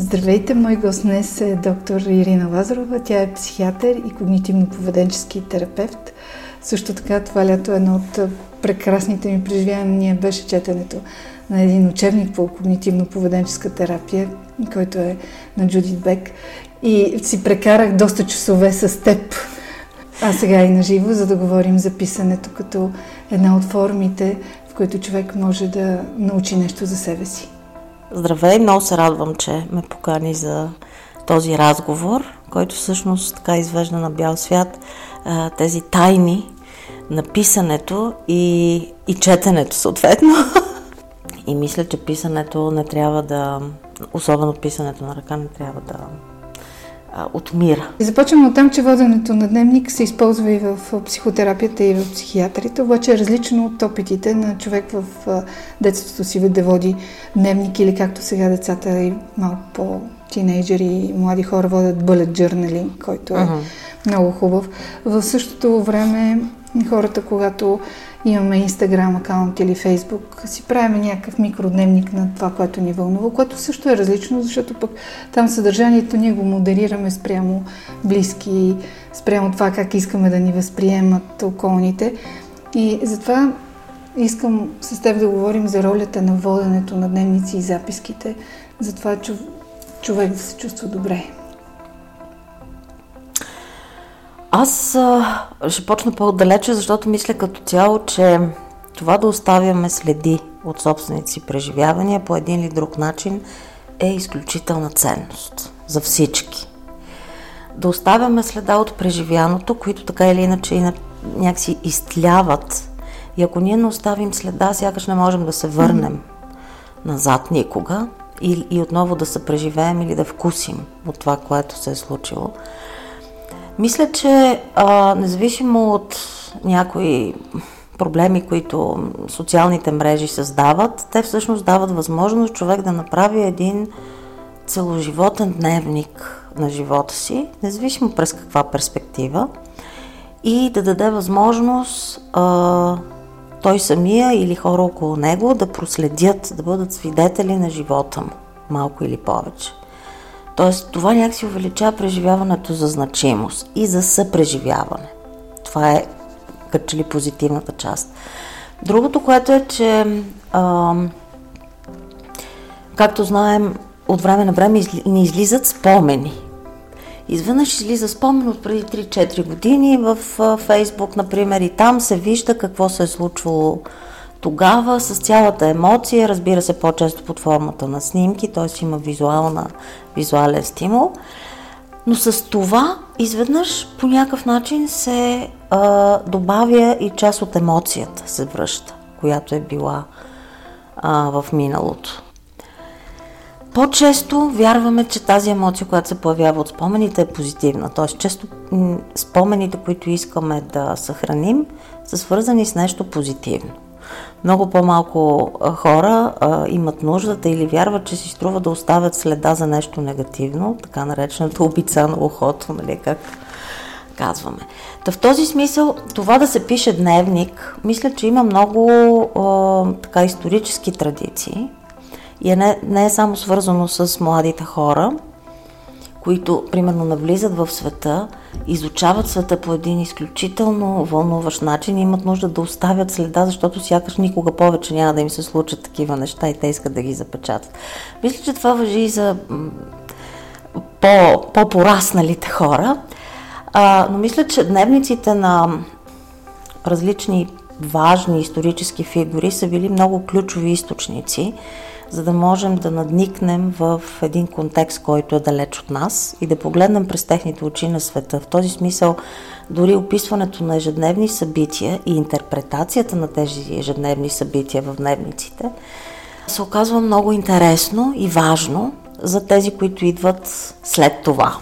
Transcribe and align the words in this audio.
Здравейте, 0.00 0.54
мой 0.54 0.76
гост 0.76 1.02
днес 1.02 1.40
е 1.40 1.56
доктор 1.56 2.00
Ирина 2.00 2.48
Лазарова. 2.48 3.00
Тя 3.02 3.22
е 3.22 3.32
психиатър 3.32 3.96
и 3.96 4.14
когнитивно-поведенчески 4.14 5.48
терапевт. 5.48 6.12
Също 6.62 6.94
така 6.94 7.20
това 7.20 7.46
лято 7.46 7.72
едно 7.72 7.94
от 7.94 8.30
прекрасните 8.62 9.32
ми 9.32 9.44
преживявания 9.44 10.14
беше 10.14 10.46
четенето 10.46 10.96
на 11.50 11.62
един 11.62 11.88
учебник 11.88 12.34
по 12.34 12.48
когнитивно-поведенческа 12.48 13.74
терапия, 13.74 14.28
който 14.72 14.98
е 14.98 15.16
на 15.56 15.66
Джудит 15.66 16.00
Бек. 16.00 16.30
И 16.82 17.18
си 17.22 17.44
прекарах 17.44 17.96
доста 17.96 18.26
часове 18.26 18.72
с 18.72 19.02
теб, 19.02 19.34
а 20.22 20.32
сега 20.32 20.64
и 20.64 20.70
на 20.70 20.82
живо, 20.82 21.12
за 21.12 21.26
да 21.26 21.36
говорим 21.36 21.78
за 21.78 21.90
писането 21.90 22.50
като 22.50 22.90
една 23.30 23.56
от 23.56 23.64
формите, 23.64 24.36
в 24.68 24.74
които 24.74 25.00
човек 25.00 25.34
може 25.34 25.68
да 25.68 26.00
научи 26.18 26.56
нещо 26.56 26.86
за 26.86 26.96
себе 26.96 27.24
си. 27.24 27.48
Здравей, 28.12 28.58
много 28.58 28.80
се 28.80 28.96
радвам, 28.96 29.34
че 29.34 29.66
ме 29.70 29.82
покани 29.82 30.34
за 30.34 30.68
този 31.26 31.58
разговор, 31.58 32.24
който 32.50 32.74
всъщност 32.74 33.36
така 33.36 33.56
извежда 33.56 33.96
на 33.96 34.10
бял 34.10 34.36
свят 34.36 34.78
тези 35.58 35.80
тайни 35.80 36.50
на 37.10 37.22
писането 37.22 38.12
и, 38.28 38.76
и 39.06 39.14
четенето 39.14 39.76
съответно. 39.76 40.34
И 41.46 41.54
мисля, 41.54 41.84
че 41.84 42.04
писането 42.04 42.70
не 42.70 42.84
трябва 42.84 43.22
да, 43.22 43.60
особено 44.12 44.54
писането 44.54 45.04
на 45.04 45.16
ръка, 45.16 45.36
не 45.36 45.48
трябва 45.48 45.80
да 45.80 45.94
отмира. 47.32 47.88
Започваме 47.98 48.46
от 48.46 48.54
там, 48.54 48.70
че 48.70 48.82
воденето 48.82 49.34
на 49.34 49.48
дневник 49.48 49.90
се 49.90 50.02
използва 50.02 50.50
и 50.50 50.58
в 50.58 50.78
психотерапията, 51.04 51.84
и 51.84 51.94
в 51.94 52.12
психиатрите, 52.12 52.82
обаче 52.82 53.12
е 53.12 53.18
различно 53.18 53.66
от 53.66 53.82
опитите 53.82 54.34
на 54.34 54.58
човек 54.58 54.84
в 54.92 55.04
детството 55.80 56.24
си 56.24 56.48
да 56.48 56.62
води 56.62 56.96
дневник 57.36 57.78
или 57.78 57.94
както 57.94 58.22
сега 58.22 58.48
децата 58.48 59.00
и 59.00 59.12
малко 59.38 59.62
по 59.74 60.00
тинейджери 60.30 60.84
и 60.84 61.12
млади 61.16 61.42
хора 61.42 61.68
водят 61.68 62.02
bullet 62.02 62.30
journaling, 62.30 63.04
който 63.04 63.34
е 63.34 63.36
uh-huh. 63.36 63.58
много 64.06 64.30
хубав. 64.30 64.68
В 65.04 65.22
същото 65.22 65.82
време 65.82 66.40
хората, 66.88 67.22
когато 67.22 67.80
имаме 68.24 68.56
Инстаграм 68.56 69.16
акаунт 69.16 69.60
или 69.60 69.74
Фейсбук, 69.74 70.42
си 70.46 70.62
правим 70.62 71.00
някакъв 71.00 71.38
микродневник 71.38 72.12
на 72.12 72.28
това, 72.34 72.50
което 72.50 72.80
ни 72.80 72.92
вълнува, 72.92 73.30
което 73.30 73.58
също 73.58 73.88
е 73.88 73.96
различно, 73.96 74.42
защото 74.42 74.74
пък 74.74 74.90
там 75.32 75.48
съдържанието 75.48 76.16
ние 76.16 76.32
го 76.32 76.44
модерираме 76.44 77.10
спрямо 77.10 77.64
близки, 78.04 78.76
спрямо 79.12 79.52
това 79.52 79.70
как 79.70 79.94
искаме 79.94 80.30
да 80.30 80.40
ни 80.40 80.52
възприемат 80.52 81.42
околните. 81.42 82.14
И 82.74 83.00
затова 83.02 83.52
искам 84.16 84.70
с 84.80 85.02
теб 85.02 85.18
да 85.18 85.28
говорим 85.28 85.68
за 85.68 85.82
ролята 85.82 86.22
на 86.22 86.32
воденето 86.32 86.96
на 86.96 87.08
дневници 87.08 87.56
и 87.56 87.62
записките, 87.62 88.34
за 88.80 88.94
това 88.94 89.16
човек 90.02 90.32
да 90.32 90.38
се 90.38 90.56
чувства 90.56 90.88
добре. 90.88 91.37
Аз 94.50 94.94
а, 94.94 95.48
ще 95.68 95.86
почна 95.86 96.12
по-далече, 96.12 96.74
защото 96.74 97.08
мисля 97.08 97.34
като 97.34 97.60
цяло, 97.60 98.04
че 98.06 98.40
това 98.96 99.18
да 99.18 99.26
оставяме 99.26 99.90
следи 99.90 100.40
от 100.64 100.80
собствените 100.80 101.30
си 101.30 101.40
преживявания 101.40 102.24
по 102.24 102.36
един 102.36 102.60
или 102.60 102.68
друг 102.68 102.98
начин 102.98 103.40
е 103.98 104.12
изключителна 104.12 104.90
ценност 104.90 105.72
за 105.86 106.00
всички. 106.00 106.68
Да 107.76 107.88
оставяме 107.88 108.42
следа 108.42 108.76
от 108.76 108.94
преживяното, 108.94 109.74
които 109.74 110.04
така 110.04 110.28
или 110.28 110.40
иначе 110.40 110.92
някакси 111.36 111.78
изтляват. 111.84 112.90
И 113.36 113.42
ако 113.42 113.60
ние 113.60 113.76
не 113.76 113.86
оставим 113.86 114.34
следа, 114.34 114.74
сякаш 114.74 115.06
не 115.06 115.14
можем 115.14 115.46
да 115.46 115.52
се 115.52 115.68
върнем 115.68 116.22
назад 117.04 117.50
никога 117.50 118.08
и, 118.40 118.66
и 118.70 118.80
отново 118.80 119.16
да 119.16 119.26
се 119.26 119.44
преживеем 119.44 120.02
или 120.02 120.14
да 120.14 120.24
вкусим 120.24 120.86
от 121.06 121.18
това, 121.18 121.36
което 121.36 121.78
се 121.78 121.90
е 121.90 121.94
случило. 121.94 122.52
Мисля, 123.78 124.12
че 124.12 124.62
а, 124.74 125.14
независимо 125.14 125.94
от 125.94 126.16
някои 126.64 127.34
проблеми, 127.98 128.46
които 128.46 128.98
социалните 129.28 129.92
мрежи 129.92 130.28
създават, 130.28 131.08
те 131.12 131.22
всъщност 131.22 131.64
дават 131.64 131.90
възможност 131.90 132.54
човек 132.54 132.82
да 132.82 132.92
направи 132.92 133.42
един 133.42 133.88
целоживотен 134.66 135.54
дневник 135.60 136.44
на 136.56 136.70
живота 136.70 137.14
си, 137.14 137.48
независимо 137.62 138.10
през 138.10 138.32
каква 138.32 138.64
перспектива, 138.64 139.48
и 140.44 140.70
да 140.70 140.82
даде 140.82 141.10
възможност 141.10 142.20
а, 142.32 142.96
той 143.62 143.78
самия 143.78 144.42
или 144.42 144.54
хора 144.54 144.82
около 144.82 145.16
него 145.16 145.54
да 145.54 145.66
проследят, 145.66 146.52
да 146.56 146.62
бъдат 146.62 146.92
свидетели 146.92 147.56
на 147.56 147.70
живота 147.70 148.20
му, 148.20 148.30
малко 148.70 149.04
или 149.04 149.16
повече. 149.16 149.77
Тоест, 150.58 150.88
това 150.92 151.14
някакси 151.14 151.46
увеличава 151.46 151.96
преживяването 151.96 152.72
за 152.72 152.86
значимост 152.86 153.70
и 153.74 153.86
за 153.86 154.02
съпреживяване. 154.02 155.08
Това 155.64 155.90
е 155.90 156.06
като 156.70 156.96
ли 156.96 157.04
позитивната 157.04 157.72
част. 157.72 158.14
Другото, 158.82 159.20
което 159.20 159.52
е, 159.52 159.64
че 159.68 160.06
а, 160.52 160.94
както 162.96 163.24
знаем, 163.24 163.74
от 164.08 164.20
време 164.20 164.44
на 164.44 164.52
време 164.52 164.80
ни 165.06 165.22
излизат 165.22 165.66
спомени. 165.66 166.32
Изведнъж 167.28 167.80
излиза 167.80 168.08
спомен 168.08 168.48
от 168.48 168.62
преди 168.62 168.82
3-4 168.82 169.44
години 169.46 169.96
в 169.96 170.16
Фейсбук, 170.58 171.16
например, 171.16 171.60
и 171.60 171.70
там 171.70 172.00
се 172.00 172.16
вижда 172.16 172.58
какво 172.58 172.88
се 172.88 173.02
е 173.02 173.06
случвало 173.06 173.78
тогава 174.40 175.00
с 175.00 175.18
цялата 175.18 175.66
емоция, 175.66 176.28
разбира 176.28 176.62
се 176.62 176.78
по-често 176.80 177.24
под 177.24 177.40
формата 177.40 177.88
на 177.88 178.00
снимки, 178.00 178.52
т.е. 178.52 178.84
има 178.84 178.98
визуална, 178.98 179.66
визуален 180.16 180.64
стимул, 180.64 181.12
но 182.06 182.14
с 182.14 182.42
това 182.42 182.98
изведнъж 183.18 183.88
по 183.98 184.06
някакъв 184.06 184.46
начин 184.46 184.88
се 184.88 185.50
а, 185.70 186.18
добавя 186.26 186.96
и 187.00 187.10
част 187.10 187.42
от 187.42 187.56
емоцията 187.56 188.22
се 188.26 188.44
връща, 188.44 188.94
която 189.20 189.54
е 189.54 189.60
била 189.60 190.04
а, 190.96 191.30
в 191.30 191.44
миналото. 191.52 192.22
По-често 193.74 194.50
вярваме, 194.50 195.04
че 195.04 195.24
тази 195.24 195.50
емоция, 195.50 195.86
която 195.86 196.08
се 196.08 196.20
появява 196.20 196.60
от 196.60 196.68
спомените 196.68 197.20
е 197.20 197.26
позитивна. 197.26 197.88
Т.е. 197.88 198.06
често 198.06 198.46
спомените, 199.14 199.78
които 199.84 200.10
искаме 200.10 200.60
да 200.60 200.96
съхраним, 200.96 201.66
са 202.04 202.16
свързани 202.16 202.66
с 202.66 202.74
нещо 202.74 203.04
позитивно 203.04 203.70
много 204.44 204.70
по-малко 204.70 205.52
хора 205.76 206.34
а, 206.40 206.68
имат 206.68 207.02
нуждата 207.02 207.48
или 207.48 207.66
вярват, 207.66 208.04
че 208.04 208.16
си 208.16 208.28
струва 208.28 208.60
да 208.60 208.70
оставят 208.70 209.14
следа 209.14 209.54
за 209.54 209.66
нещо 209.66 210.00
негативно, 210.00 210.76
така 210.82 211.04
наречената 211.04 211.64
обица 211.64 212.08
на 212.08 212.16
ухото, 212.20 212.72
нали, 212.72 213.00
как 213.04 213.18
казваме. 214.16 214.58
Та 215.04 215.12
в 215.12 215.18
този 215.18 215.46
смисъл, 215.46 215.94
това 216.14 216.38
да 216.38 216.46
се 216.46 216.66
пише 216.66 216.96
дневник, 216.96 217.76
мисля, 217.84 218.14
че 218.14 218.26
има 218.26 218.42
много 218.42 218.90
а, 219.34 220.02
така 220.02 220.24
исторически 220.24 220.92
традиции 220.92 221.70
и 222.40 222.50
е 222.50 222.56
не, 222.56 222.78
не 222.82 223.04
е 223.06 223.10
само 223.10 223.36
свързано 223.36 223.88
с 223.88 224.20
младите 224.20 224.64
хора, 224.64 225.12
които, 226.28 226.64
примерно, 226.72 227.04
навлизат 227.04 227.56
в 227.56 227.70
света, 227.70 228.28
изучават 228.66 229.28
света 229.28 229.60
по 229.60 229.72
един 229.72 230.00
изключително 230.00 231.04
вълнуващ 231.04 231.62
начин 231.62 231.98
и 231.98 232.02
имат 232.02 232.24
нужда 232.24 232.48
да 232.48 232.60
оставят 232.60 233.10
следа, 233.10 233.46
защото 233.46 233.80
сякаш 233.80 234.16
никога 234.16 234.52
повече 234.52 234.94
няма 234.94 235.14
да 235.14 235.20
им 235.20 235.30
се 235.30 235.42
случат 235.42 235.82
такива 235.82 236.16
неща 236.16 236.48
и 236.48 236.54
те 236.54 236.66
искат 236.66 236.94
да 236.94 237.02
ги 237.02 237.14
запечатат. 237.14 237.72
Мисля, 238.22 238.44
че 238.44 238.52
това 238.52 238.74
въжи 238.74 239.00
и 239.00 239.08
за 239.08 239.36
по, 241.00 241.42
по-порасналите 241.54 242.48
хора, 242.48 242.96
а, 243.72 244.08
но 244.10 244.18
мисля, 244.18 244.46
че 244.46 244.64
дневниците 244.64 245.34
на 245.34 245.78
различни 246.86 247.48
важни 247.80 248.40
исторически 248.40 249.04
фигури 249.04 249.50
са 249.50 249.66
били 249.66 249.88
много 249.88 250.26
ключови 250.26 250.70
източници 250.70 251.54
за 252.10 252.24
да 252.24 252.32
можем 252.32 252.76
да 252.76 252.90
надникнем 252.90 253.74
в 253.78 254.02
един 254.22 254.46
контекст, 254.46 255.02
който 255.02 255.36
е 255.36 255.40
далеч 255.40 255.78
от 255.78 255.90
нас 255.90 256.36
и 256.40 256.46
да 256.46 256.56
погледнем 256.56 257.06
през 257.06 257.24
техните 257.24 257.64
очи 257.64 257.88
на 257.88 258.00
света. 258.00 258.40
В 258.40 258.46
този 258.46 258.68
смисъл, 258.68 259.16
дори 259.70 259.94
описването 259.94 260.64
на 260.64 260.76
ежедневни 260.76 261.28
събития 261.28 262.00
и 262.06 262.16
интерпретацията 262.16 263.16
на 263.16 263.28
тези 263.28 263.78
ежедневни 263.78 264.28
събития 264.28 264.82
в 264.82 264.96
дневниците 264.96 265.70
се 266.46 266.62
оказва 266.62 267.00
много 267.00 267.32
интересно 267.32 268.12
и 268.16 268.28
важно 268.28 268.92
за 269.22 269.46
тези, 269.46 269.70
които 269.70 270.04
идват 270.04 270.74
след 270.82 271.22
това. 271.24 271.56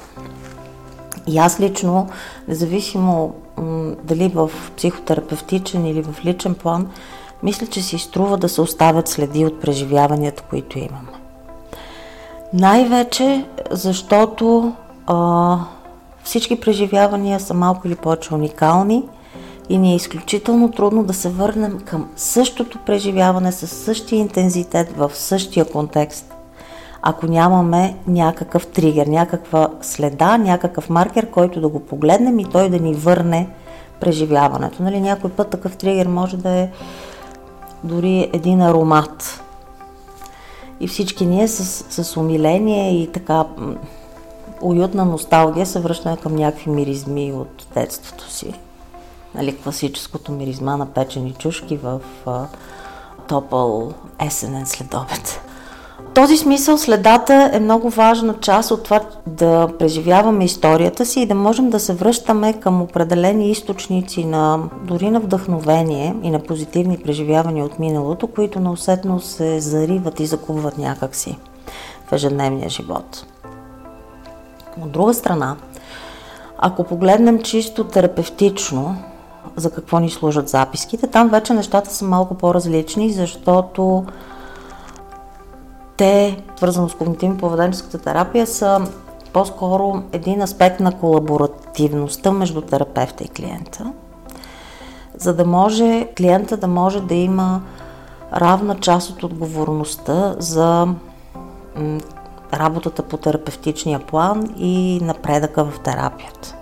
И 1.27 1.39
аз 1.39 1.61
лично, 1.61 2.09
независимо 2.49 3.35
дали 4.05 4.29
в 4.29 4.51
психотерапевтичен 4.77 5.87
или 5.87 6.03
в 6.03 6.25
личен 6.25 6.55
план, 6.55 6.89
мисля, 7.43 7.67
че 7.67 7.83
си 7.83 7.99
струва 7.99 8.37
да 8.37 8.49
се 8.49 8.61
оставят 8.61 9.09
следи 9.09 9.45
от 9.45 9.61
преживяванията, 9.61 10.43
които 10.43 10.79
имаме. 10.79 11.13
Най-вече 12.53 13.45
защото 13.71 14.73
а, 15.07 15.59
всички 16.25 16.61
преживявания 16.61 17.41
са 17.41 17.55
малко 17.55 17.87
или 17.87 17.95
повече 17.95 18.35
уникални 18.35 19.03
и 19.69 19.79
ни 19.79 19.93
е 19.93 19.97
изключително 19.97 20.71
трудно 20.71 21.05
да 21.05 21.15
се 21.15 21.29
върнем 21.29 21.81
към 21.81 22.09
същото 22.17 22.79
преживяване 22.87 23.53
с 23.53 23.67
същия 23.67 24.19
интензитет 24.19 24.93
в 24.97 25.11
същия 25.15 25.65
контекст, 25.65 26.35
ако 27.03 27.27
нямаме 27.27 27.97
някакъв 28.07 28.67
тригер, 28.67 29.07
някаква 29.07 29.69
следа, 29.81 30.39
някакъв 30.39 30.91
маркер, 30.91 31.31
който 31.31 31.61
да 31.61 31.69
го 31.69 31.81
погледнем 31.81 32.39
и 32.39 32.45
той 32.45 32.71
да 32.71 32.79
ни 32.79 32.95
върне 32.95 33.49
преживяването. 34.01 34.83
Нали, 34.83 35.01
някой 35.01 35.31
път 35.31 35.51
такъв 35.51 35.77
тригер 35.77 36.07
може 36.07 36.37
да 36.37 36.51
е 36.51 36.69
дори 37.87 38.31
един 38.33 38.63
аромат. 38.63 39.43
И 40.81 40.89
всички 40.89 41.27
ние 41.27 41.49
с, 41.49 42.05
с 42.05 42.17
умиление 42.17 43.03
и 43.03 43.13
така 43.13 43.45
уютна 44.61 45.05
носталгия 45.05 45.67
се 45.67 45.81
връщаме 45.81 46.17
към 46.17 46.37
някакви 46.37 46.71
миризми 46.71 47.33
от 47.33 47.67
детството 47.75 48.31
си. 48.31 48.55
Нали, 49.35 49.57
класическото 49.57 50.33
миризма 50.33 50.77
на 50.77 50.87
печени 50.87 51.33
чушки 51.33 51.77
в 51.77 52.01
а, 52.27 52.47
топъл 53.29 53.93
есенен 54.27 54.67
следобед 54.67 55.41
този 56.17 56.37
смисъл 56.37 56.79
следата 56.79 57.51
е 57.53 57.61
много 57.61 57.91
важна 57.91 58.35
част 58.41 58.71
от 58.71 58.85
това 58.85 59.01
да 59.27 59.69
преживяваме 59.79 60.45
историята 60.45 61.07
си 61.07 61.21
и 61.21 61.27
да 61.27 61.35
можем 61.35 61.71
да 61.71 61.81
се 61.81 61.95
връщаме 61.95 62.53
към 62.53 62.83
определени 62.83 63.51
източници 63.51 64.25
на 64.25 64.59
дори 64.85 65.11
на 65.11 65.21
вдъхновение 65.21 66.15
и 66.23 66.31
на 66.31 66.39
позитивни 66.39 66.99
преживявания 66.99 67.65
от 67.65 67.79
миналото, 67.79 68.27
които 68.27 68.61
неусетно 68.61 69.21
се 69.21 69.61
зариват 69.61 70.21
и 70.21 70.27
закуват 70.27 70.79
някакси 70.79 71.39
в 72.07 72.13
ежедневния 72.13 72.69
живот. 72.69 73.27
От 74.83 74.91
друга 74.91 75.15
страна, 75.15 75.57
ако 76.59 76.85
погледнем 76.85 77.43
чисто 77.43 77.85
терапевтично 77.85 78.97
за 79.57 79.71
какво 79.71 79.99
ни 79.99 80.11
служат 80.11 80.49
записките, 80.49 81.07
там 81.07 81.29
вече 81.29 81.55
нещата 81.55 81.95
са 81.95 82.05
малко 82.05 82.35
по-различни, 82.35 83.13
защото 83.13 84.05
те, 85.97 86.43
свързано 86.57 86.89
с 86.89 86.95
когнитивно-поведенческата 86.95 88.03
терапия, 88.03 88.47
са 88.47 88.87
по-скоро 89.33 90.03
един 90.13 90.43
аспект 90.43 90.81
на 90.81 90.93
колаборативността 90.93 92.33
между 92.33 92.61
терапевта 92.61 93.25
и 93.25 93.29
клиента, 93.29 93.93
за 95.19 95.35
да 95.35 95.45
може 95.45 96.09
клиента 96.17 96.57
да 96.57 96.67
може 96.67 97.01
да 97.01 97.15
има 97.15 97.63
равна 98.33 98.77
част 98.81 99.11
от 99.11 99.23
отговорността 99.23 100.37
за 100.39 100.89
работата 102.55 103.03
по 103.03 103.17
терапевтичния 103.17 103.99
план 103.99 104.55
и 104.57 105.01
напредъка 105.03 105.65
в 105.65 105.81
терапията. 105.81 106.55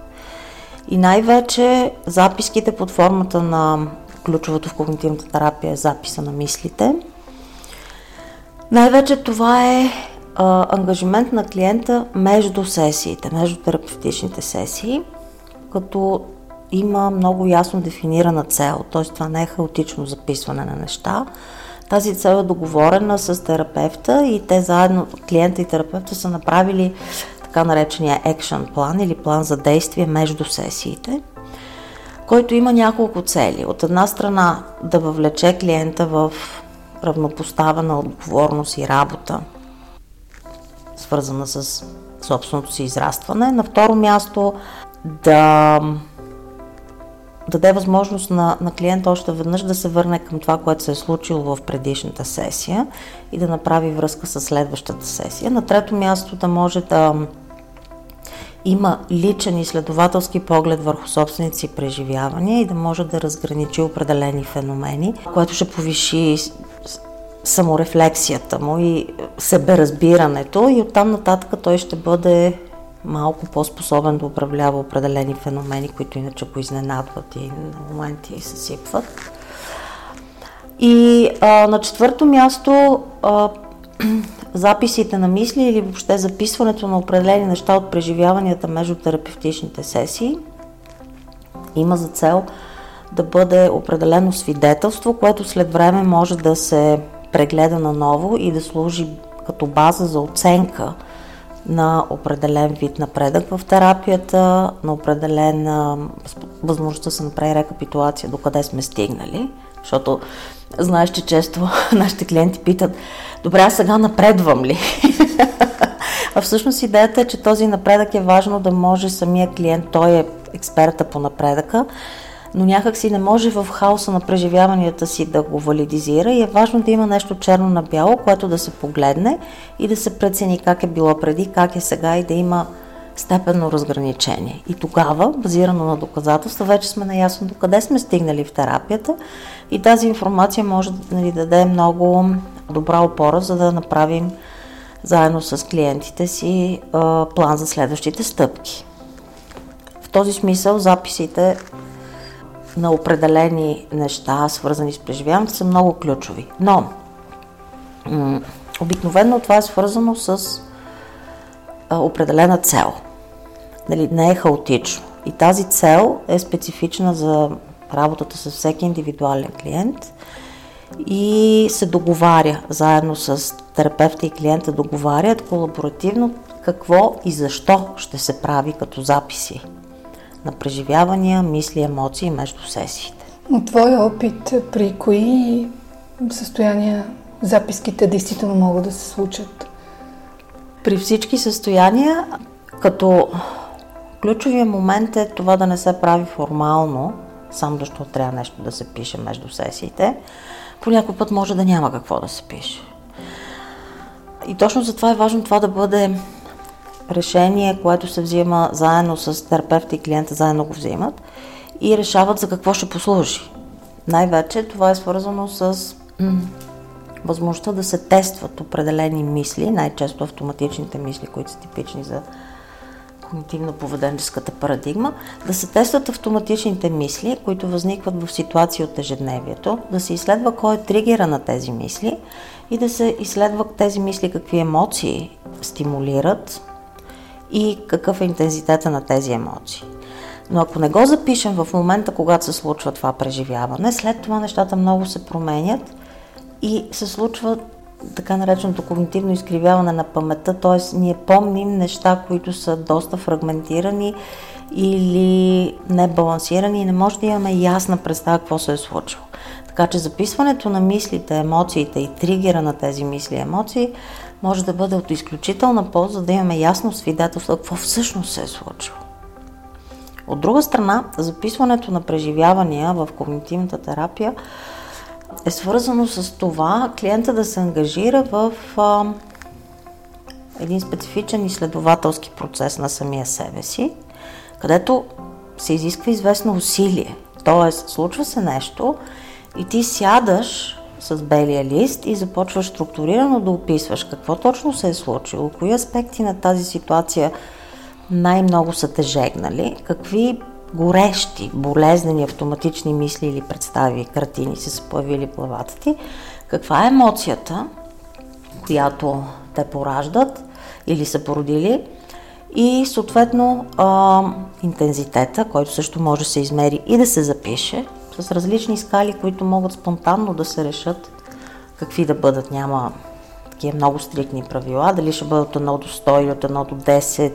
И 0.88 0.96
най-вече 0.96 1.92
записките 2.06 2.76
под 2.76 2.90
формата 2.90 3.42
на 3.42 3.86
ключовото 4.24 4.68
в 4.68 4.74
когнитивната 4.74 5.28
терапия 5.28 5.72
е 5.72 5.76
записа 5.76 6.22
на 6.22 6.32
мислите– 6.32 6.94
най-вече 8.74 9.16
това 9.16 9.66
е 9.66 9.90
а, 10.34 10.66
ангажимент 10.78 11.32
на 11.32 11.44
клиента 11.44 12.04
между 12.14 12.64
сесиите, 12.64 13.30
между 13.32 13.56
терапевтичните 13.56 14.42
сесии, 14.42 15.02
като 15.72 16.20
има 16.72 17.10
много 17.10 17.46
ясно 17.46 17.80
дефинирана 17.80 18.44
цел, 18.44 18.84
т.е. 18.92 19.04
това 19.04 19.28
не 19.28 19.42
е 19.42 19.46
хаотично 19.46 20.06
записване 20.06 20.64
на 20.64 20.76
неща. 20.76 21.26
Тази 21.88 22.14
цел 22.14 22.36
е 22.36 22.42
договорена 22.42 23.18
с 23.18 23.44
терапевта 23.44 24.26
и 24.26 24.46
те 24.46 24.60
заедно, 24.60 25.06
клиента 25.28 25.62
и 25.62 25.64
терапевта 25.64 26.14
са 26.14 26.28
направили 26.28 26.94
така 27.42 27.64
наречения 27.64 28.20
екшен 28.24 28.66
план 28.74 29.00
или 29.00 29.14
план 29.14 29.44
за 29.44 29.56
действие 29.56 30.06
между 30.06 30.44
сесиите, 30.44 31.20
който 32.26 32.54
има 32.54 32.72
няколко 32.72 33.22
цели. 33.22 33.64
От 33.64 33.82
една 33.82 34.06
страна 34.06 34.62
да 34.82 34.98
въвлече 34.98 35.58
клиента 35.58 36.06
в 36.06 36.32
равнопоставена 37.04 37.98
отговорност 37.98 38.78
и 38.78 38.88
работа, 38.88 39.40
свързана 40.96 41.46
с 41.46 41.84
собственото 42.22 42.72
си 42.72 42.82
израстване. 42.82 43.52
На 43.52 43.62
второ 43.62 43.94
място 43.94 44.54
да 45.04 45.80
даде 47.48 47.72
възможност 47.72 48.30
на, 48.30 48.56
на 48.60 48.70
клиента 48.70 49.10
още 49.10 49.32
веднъж 49.32 49.62
да 49.62 49.74
се 49.74 49.88
върне 49.88 50.18
към 50.18 50.38
това, 50.38 50.58
което 50.58 50.82
се 50.82 50.90
е 50.90 50.94
случило 50.94 51.56
в 51.56 51.62
предишната 51.62 52.24
сесия 52.24 52.86
и 53.32 53.38
да 53.38 53.48
направи 53.48 53.90
връзка 53.90 54.26
с 54.26 54.40
следващата 54.40 55.06
сесия. 55.06 55.50
На 55.50 55.62
трето 55.62 55.94
място 55.94 56.36
да 56.36 56.48
може 56.48 56.80
да 56.80 57.14
има 58.64 58.98
личен 59.10 59.58
изследователски 59.58 60.40
поглед 60.40 60.84
върху 60.84 61.08
собствените 61.08 61.58
си 61.58 61.68
преживявания 61.68 62.60
и 62.60 62.66
да 62.66 62.74
може 62.74 63.04
да 63.04 63.20
разграничи 63.20 63.80
определени 63.80 64.44
феномени, 64.44 65.14
което 65.34 65.54
ще 65.54 65.70
повиши 65.70 66.36
саморефлексията 67.44 68.58
му 68.58 68.78
и 68.78 69.06
себеразбирането 69.38 70.68
и 70.68 70.80
оттам 70.80 71.10
нататък 71.10 71.60
той 71.62 71.78
ще 71.78 71.96
бъде 71.96 72.58
малко 73.04 73.46
по-способен 73.46 74.18
да 74.18 74.26
управлява 74.26 74.78
определени 74.78 75.34
феномени, 75.34 75.88
които 75.88 76.18
иначе 76.18 76.44
го 76.44 76.60
изненадват 76.60 77.36
и 77.36 77.46
на 77.46 77.94
моменти 77.94 78.40
съсипват. 78.40 79.30
И 80.78 81.28
а, 81.40 81.66
на 81.66 81.80
четвърто 81.80 82.24
място 82.24 83.02
а, 83.22 83.48
записите 84.54 85.18
на 85.18 85.28
мисли 85.28 85.62
или 85.62 85.80
въобще 85.80 86.18
записването 86.18 86.88
на 86.88 86.98
определени 86.98 87.46
неща 87.46 87.76
от 87.76 87.90
преживяванията 87.90 88.68
между 88.68 88.94
терапевтичните 88.94 89.82
сесии. 89.82 90.38
Има 91.76 91.96
за 91.96 92.08
цел 92.08 92.44
да 93.12 93.22
бъде 93.22 93.68
определено 93.68 94.32
свидетелство, 94.32 95.14
което 95.14 95.44
след 95.44 95.72
време 95.72 96.02
може 96.02 96.36
да 96.36 96.56
се 96.56 97.00
прегледа 97.32 97.78
наново 97.78 98.36
и 98.36 98.52
да 98.52 98.60
служи 98.60 99.08
като 99.46 99.66
база 99.66 100.06
за 100.06 100.20
оценка 100.20 100.94
на 101.66 102.04
определен 102.10 102.68
вид 102.68 102.98
напредък 102.98 103.56
в 103.56 103.64
терапията, 103.64 104.70
на 104.84 104.92
определена 104.92 105.98
възможност 106.62 107.04
да 107.04 107.10
се 107.10 107.22
направи 107.22 107.54
рекапитулация 107.54 108.30
до 108.30 108.38
къде 108.38 108.62
сме 108.62 108.82
стигнали, 108.82 109.50
защото 109.82 110.20
знаеш, 110.78 111.10
че 111.10 111.26
често 111.26 111.68
нашите 111.92 112.24
клиенти 112.24 112.58
питат, 112.58 112.96
добре, 113.42 113.60
а 113.60 113.70
сега 113.70 113.98
напредвам 113.98 114.64
ли? 114.64 114.78
а 116.34 116.40
всъщност 116.40 116.82
идеята 116.82 117.20
е, 117.20 117.24
че 117.24 117.42
този 117.42 117.66
напредък 117.66 118.14
е 118.14 118.20
важно 118.20 118.60
да 118.60 118.70
може 118.70 119.10
самия 119.10 119.50
клиент, 119.50 119.84
той 119.92 120.10
е 120.10 120.26
експерта 120.54 121.04
по 121.04 121.18
напредъка, 121.18 121.84
но 122.54 122.64
някак 122.64 122.96
си 122.96 123.10
не 123.10 123.18
може 123.18 123.50
в 123.50 123.66
хаоса 123.70 124.12
на 124.12 124.20
преживяванията 124.20 125.06
си 125.06 125.26
да 125.26 125.42
го 125.42 125.58
валидизира 125.58 126.32
и 126.32 126.42
е 126.42 126.46
важно 126.46 126.80
да 126.80 126.90
има 126.90 127.06
нещо 127.06 127.34
черно 127.34 127.68
на 127.68 127.82
бяло, 127.82 128.16
което 128.16 128.48
да 128.48 128.58
се 128.58 128.70
погледне 128.70 129.38
и 129.78 129.88
да 129.88 129.96
се 129.96 130.18
прецени 130.18 130.58
как 130.58 130.82
е 130.82 130.86
било 130.86 131.20
преди, 131.20 131.46
как 131.46 131.76
е 131.76 131.80
сега 131.80 132.16
и 132.16 132.24
да 132.24 132.34
има 132.34 132.66
степенно 133.16 133.72
разграничение. 133.72 134.62
И 134.68 134.74
тогава, 134.74 135.28
базирано 135.28 135.84
на 135.84 135.96
доказателства, 135.96 136.64
вече 136.64 136.88
сме 136.88 137.04
наясно 137.04 137.46
до 137.46 137.54
къде 137.54 137.80
сме 137.80 137.98
стигнали 137.98 138.44
в 138.44 138.52
терапията 138.52 139.16
и 139.70 139.82
тази 139.82 140.08
информация 140.08 140.64
може 140.64 140.90
да 140.92 141.16
ни 141.16 141.32
даде 141.32 141.64
много 141.64 142.26
добра 142.70 143.00
опора, 143.00 143.40
за 143.40 143.56
да 143.56 143.72
направим 143.72 144.30
заедно 145.02 145.40
с 145.40 145.66
клиентите 145.66 146.26
си 146.26 146.80
план 147.36 147.56
за 147.56 147.66
следващите 147.66 148.22
стъпки. 148.22 148.84
В 150.00 150.08
този 150.08 150.32
смисъл 150.32 150.78
записите 150.78 151.56
на 152.76 152.92
определени 152.92 153.86
неща, 153.92 154.48
свързани 154.48 154.92
с 154.92 154.98
преживяването, 154.98 155.54
са 155.54 155.64
много 155.64 155.92
ключови. 155.92 156.46
Но, 156.60 156.84
м- 158.06 158.40
обикновено 158.80 159.40
това 159.40 159.56
е 159.56 159.62
свързано 159.62 160.14
с 160.14 160.60
а, 161.88 161.98
определена 161.98 162.58
цел. 162.58 162.92
Нали, 163.88 164.08
не 164.12 164.30
е 164.30 164.34
хаотично. 164.34 165.04
И 165.26 165.32
тази 165.32 165.64
цел 165.64 166.18
е 166.28 166.38
специфична 166.38 167.14
за 167.14 167.50
работата 167.94 168.38
с 168.38 168.50
всеки 168.50 168.84
индивидуален 168.84 169.50
клиент 169.62 170.14
и 171.06 171.66
се 171.70 171.86
договаря 171.86 172.60
заедно 172.68 173.16
с 173.16 173.54
терапевта 173.74 174.26
и 174.26 174.30
клиента, 174.30 174.72
договарят 174.72 175.48
колаборативно 175.48 176.34
какво 176.64 177.16
и 177.24 177.32
защо 177.32 177.88
ще 177.96 178.18
се 178.18 178.42
прави 178.42 178.72
като 178.72 179.02
записи 179.02 179.60
на 180.44 180.52
преживявания, 180.52 181.42
мисли, 181.42 181.82
емоции 181.82 182.30
между 182.30 182.62
сесиите. 182.62 183.24
От 183.52 183.66
твой 183.66 183.96
опит, 183.96 184.54
при 184.72 184.94
кои 184.98 185.68
състояния 186.30 187.04
записките 187.42 188.06
действително 188.06 188.54
могат 188.54 188.84
да 188.84 188.92
се 188.92 189.08
случат? 189.08 189.66
При 190.84 190.96
всички 190.96 191.38
състояния, 191.38 192.26
като 192.80 193.28
ключовия 194.22 194.64
момент 194.64 195.16
е 195.16 195.28
това 195.28 195.56
да 195.56 195.66
не 195.66 195.76
се 195.76 196.00
прави 196.00 196.24
формално, 196.24 197.12
само 197.50 197.78
защото 197.78 198.04
трябва 198.04 198.32
нещо 198.32 198.62
да 198.62 198.72
се 198.72 198.84
пише 198.84 199.18
между 199.18 199.48
сесиите. 199.48 200.16
По 200.80 200.90
някой 200.90 201.16
път 201.16 201.30
може 201.30 201.54
да 201.54 201.64
няма 201.64 201.92
какво 201.92 202.20
да 202.20 202.28
се 202.28 202.42
пише. 202.42 202.80
И 204.46 204.54
точно 204.54 204.82
затова 204.82 205.10
е 205.10 205.14
важно 205.14 205.44
това 205.44 205.60
да 205.60 205.68
бъде 205.68 206.18
решение, 207.10 207.78
което 207.82 208.06
се 208.06 208.22
взима 208.22 208.68
заедно 208.72 209.16
с 209.16 209.48
терапевта 209.48 209.94
и 209.96 209.98
клиента, 209.98 210.34
заедно 210.34 210.64
го 210.64 210.72
взимат 210.72 211.22
и 211.80 211.98
решават 211.98 212.38
за 212.38 212.48
какво 212.48 212.74
ще 212.74 212.88
послужи. 212.88 213.40
Най-вече 214.08 214.68
това 214.68 214.90
е 214.90 214.94
свързано 214.94 215.48
с 215.48 215.94
възможността 217.24 217.72
да 217.72 217.84
се 217.84 217.98
тестват 217.98 218.60
определени 218.60 219.22
мисли, 219.22 219.70
най-често 219.70 220.24
автоматичните 220.24 220.98
мисли, 220.98 221.26
които 221.26 221.50
са 221.50 221.58
типични 221.58 222.04
за 222.04 222.20
когнитивно-поведенческата 223.24 224.50
парадигма, 224.50 225.12
да 225.46 225.54
се 225.54 225.66
тестват 225.66 226.08
автоматичните 226.08 226.90
мисли, 226.90 227.38
които 227.44 227.68
възникват 227.68 228.22
в 228.22 228.32
ситуации 228.32 228.84
от 228.84 228.98
ежедневието, 228.98 229.78
да 229.90 230.00
се 230.00 230.14
изследва 230.14 230.52
кой 230.52 230.74
е 230.74 230.82
тригера 230.82 231.26
на 231.26 231.38
тези 231.38 231.72
мисли 231.72 232.18
и 232.70 232.78
да 232.78 232.88
се 232.88 233.16
изследва 233.20 233.64
тези 233.76 234.00
мисли 234.00 234.30
какви 234.30 234.58
емоции 234.58 235.38
стимулират 235.62 236.60
и 237.52 237.78
какъв 237.88 238.20
е 238.20 238.24
интензитета 238.24 238.90
на 238.90 239.00
тези 239.00 239.32
емоции. 239.32 239.84
Но 240.50 240.60
ако 240.60 240.78
не 240.78 240.88
го 240.88 241.06
запишем 241.06 241.52
в 241.52 241.68
момента, 241.74 242.14
когато 242.14 242.44
се 242.44 242.52
случва 242.52 242.92
това 242.92 243.12
преживяване, 243.12 243.92
след 243.92 244.20
това 244.20 244.40
нещата 244.40 244.76
много 244.76 245.06
се 245.06 245.24
променят 245.24 245.94
и 246.62 246.84
се 246.92 247.06
случва 247.06 247.58
така 248.16 248.36
нареченото 248.36 248.82
когнитивно 248.82 249.32
изкривяване 249.32 249.92
на 249.92 250.04
паметта, 250.04 250.54
т.е. 250.54 250.96
ние 250.96 251.14
помним 251.14 251.78
неща, 251.78 252.22
които 252.26 252.52
са 252.52 252.76
доста 252.76 253.16
фрагментирани 253.16 254.14
или 254.74 255.74
небалансирани 255.90 256.80
и 256.80 256.84
не 256.84 256.92
може 256.92 257.18
да 257.18 257.26
имаме 257.26 257.52
ясна 257.52 257.96
представа 257.96 258.38
какво 258.38 258.58
се 258.58 258.72
е 258.72 258.76
случило. 258.76 259.24
Така 259.66 259.86
че 259.86 259.98
записването 259.98 260.68
на 260.68 260.80
мислите, 260.80 261.36
емоциите 261.36 262.00
и 262.00 262.14
тригера 262.20 262.62
на 262.62 262.72
тези 262.72 263.04
мисли 263.04 263.36
и 263.36 263.40
емоции 263.40 263.92
може 264.42 264.64
да 264.64 264.72
бъде 264.72 264.94
от 264.94 265.10
изключителна 265.10 265.90
полза 265.90 266.22
да 266.22 266.32
имаме 266.32 266.58
ясно 266.58 266.92
свидетелство 266.92 267.56
какво 267.56 267.76
всъщност 267.76 268.32
се 268.32 268.42
е 268.42 268.46
случило. 268.46 268.96
От 270.26 270.40
друга 270.40 270.62
страна, 270.62 271.04
записването 271.18 271.90
на 271.90 272.00
преживявания 272.00 272.92
в 272.92 273.08
когнитивната 273.18 273.78
терапия 273.78 274.34
е 275.44 275.50
свързано 275.50 276.06
с 276.06 276.30
това 276.30 276.92
клиента 277.00 277.32
да 277.32 277.44
се 277.44 277.60
ангажира 277.60 278.22
в 278.22 278.52
а, 278.76 279.04
един 280.60 280.80
специфичен 280.80 281.46
изследователски 281.46 282.30
процес 282.30 282.78
на 282.78 282.88
самия 282.88 283.26
себе 283.26 283.62
си, 283.62 283.92
където 284.60 285.04
се 285.58 285.74
изисква 285.74 286.12
известно 286.12 286.52
усилие. 286.52 287.16
Тоест, 287.44 287.88
случва 287.88 288.24
се 288.24 288.40
нещо 288.40 288.94
и 289.58 289.64
ти 289.64 289.84
сядаш 289.84 290.78
с 291.00 291.22
белия 291.22 291.64
лист 291.64 292.06
и 292.06 292.14
започваш 292.14 292.66
структурирано 292.66 293.40
да 293.40 293.50
описваш 293.50 294.04
какво 294.04 294.36
точно 294.36 294.72
се 294.72 294.88
е 294.88 294.94
случило, 294.94 295.50
кои 295.58 295.72
аспекти 295.72 296.22
на 296.22 296.34
тази 296.34 296.64
ситуация 296.64 297.32
най-много 298.10 298.72
са 298.72 298.92
те 298.92 299.02
жегнали, 299.02 299.76
какви 299.84 300.40
горещи, 300.74 301.50
болезнени, 301.54 302.24
автоматични 302.24 302.92
мисли 302.92 303.26
или 303.26 303.42
представи, 303.42 304.04
картини 304.04 304.56
се 304.56 304.70
са 304.70 304.82
появили 304.82 305.26
в 305.26 305.36
главата 305.36 305.76
ти, 305.76 305.96
каква 306.46 306.84
е 306.84 306.88
емоцията, 306.88 307.66
която 308.66 309.22
те 309.54 309.64
пораждат 309.64 310.44
или 310.86 311.04
са 311.04 311.24
породили 311.24 311.82
и 312.56 312.86
съответно 312.86 313.66
а, 313.76 314.22
интензитета, 314.62 315.44
който 315.44 315.74
също 315.74 316.02
може 316.02 316.18
да 316.18 316.28
се 316.28 316.40
измери 316.40 316.80
и 316.86 316.96
да 316.96 317.06
се 317.06 317.22
запише 317.22 317.86
с 318.18 318.32
различни 318.32 318.76
скали, 318.76 319.12
които 319.12 319.44
могат 319.44 319.72
спонтанно 319.72 320.34
да 320.34 320.44
се 320.44 320.64
решат 320.64 321.12
какви 321.76 322.04
да 322.04 322.14
бъдат. 322.14 322.50
Няма 322.50 322.92
такива 323.50 323.76
много 323.76 323.98
стрикни 323.98 324.42
правила, 324.42 324.92
дали 324.96 325.12
ще 325.12 325.24
бъдат 325.24 325.54
1 325.54 325.78
до 325.78 325.88
100 325.88 326.22
или 326.22 326.30
от 326.30 326.44
1 326.44 326.68
до 326.68 326.74
10, 326.74 327.32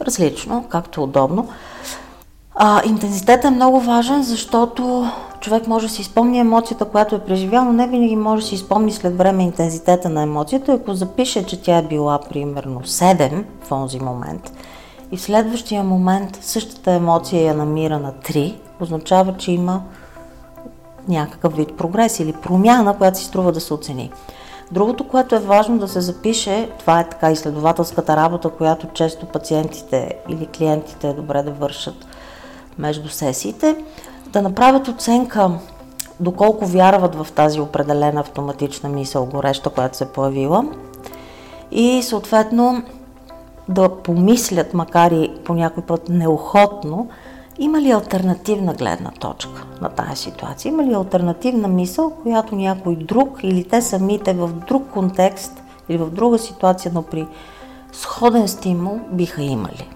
различно, 0.00 0.64
както 0.68 1.00
е 1.00 1.04
удобно. 1.04 1.48
А, 2.56 2.82
интензитетът 2.84 3.44
е 3.44 3.50
много 3.50 3.80
важен, 3.80 4.22
защото 4.22 5.10
човек 5.40 5.66
може 5.66 5.86
да 5.86 5.92
си 5.92 6.04
спомни 6.04 6.38
емоцията, 6.38 6.84
която 6.84 7.14
е 7.14 7.24
преживял, 7.24 7.64
но 7.64 7.72
не 7.72 7.88
винаги 7.88 8.16
може 8.16 8.42
да 8.42 8.48
си 8.48 8.56
спомни 8.56 8.92
след 8.92 9.18
време 9.18 9.42
интензитета 9.42 10.08
на 10.08 10.22
емоцията. 10.22 10.72
Ако 10.72 10.94
запише, 10.94 11.46
че 11.46 11.62
тя 11.62 11.76
е 11.76 11.82
била 11.82 12.18
примерно 12.18 12.80
7 12.80 13.44
в 13.62 13.68
този 13.68 14.00
момент 14.00 14.52
и 15.14 15.16
в 15.16 15.22
следващия 15.22 15.84
момент 15.84 16.38
същата 16.42 16.90
емоция 16.90 17.42
я 17.42 17.54
намира 17.54 17.98
на 17.98 18.12
3, 18.12 18.54
означава, 18.80 19.36
че 19.36 19.52
има 19.52 19.82
някакъв 21.08 21.56
вид 21.56 21.76
прогрес 21.76 22.20
или 22.20 22.32
промяна, 22.32 22.98
която 22.98 23.18
си 23.18 23.24
струва 23.24 23.52
да 23.52 23.60
се 23.60 23.74
оцени. 23.74 24.12
Другото, 24.70 25.08
което 25.08 25.34
е 25.34 25.38
важно 25.38 25.78
да 25.78 25.88
се 25.88 26.00
запише, 26.00 26.68
това 26.78 27.00
е 27.00 27.08
така 27.08 27.30
изследователската 27.30 28.16
работа, 28.16 28.48
която 28.48 28.86
често 28.86 29.26
пациентите 29.26 30.14
или 30.28 30.46
клиентите 30.46 31.08
е 31.08 31.12
добре 31.12 31.42
да 31.42 31.50
вършат 31.50 32.06
между 32.78 33.08
сесиите, 33.08 33.76
да 34.32 34.42
направят 34.42 34.88
оценка 34.88 35.50
доколко 36.20 36.66
вярват 36.66 37.14
в 37.14 37.26
тази 37.32 37.60
определена 37.60 38.20
автоматична 38.20 38.88
мисъл 38.88 39.26
гореща, 39.26 39.70
която 39.70 39.96
се 39.96 40.04
е 40.04 40.08
появила 40.08 40.64
и 41.70 42.02
съответно 42.02 42.82
да 43.68 43.88
помислят, 43.88 44.74
макар 44.74 45.10
и 45.10 45.30
по 45.44 45.54
някой 45.54 45.82
път 45.82 46.08
неохотно, 46.08 47.08
има 47.58 47.80
ли 47.80 47.90
альтернативна 47.90 48.74
гледна 48.74 49.10
точка 49.10 49.64
на 49.80 49.88
тази 49.88 50.22
ситуация? 50.22 50.70
Има 50.70 50.84
ли 50.84 50.94
альтернативна 50.94 51.68
мисъл, 51.68 52.10
която 52.10 52.54
някой 52.54 52.96
друг 52.96 53.38
или 53.42 53.64
те 53.64 53.82
самите 53.82 54.32
в 54.32 54.48
друг 54.48 54.82
контекст 54.92 55.62
или 55.88 55.98
в 55.98 56.10
друга 56.10 56.38
ситуация, 56.38 56.92
но 56.94 57.02
при 57.02 57.26
сходен 57.92 58.48
стимул 58.48 59.00
биха 59.12 59.42
имали? 59.42 59.93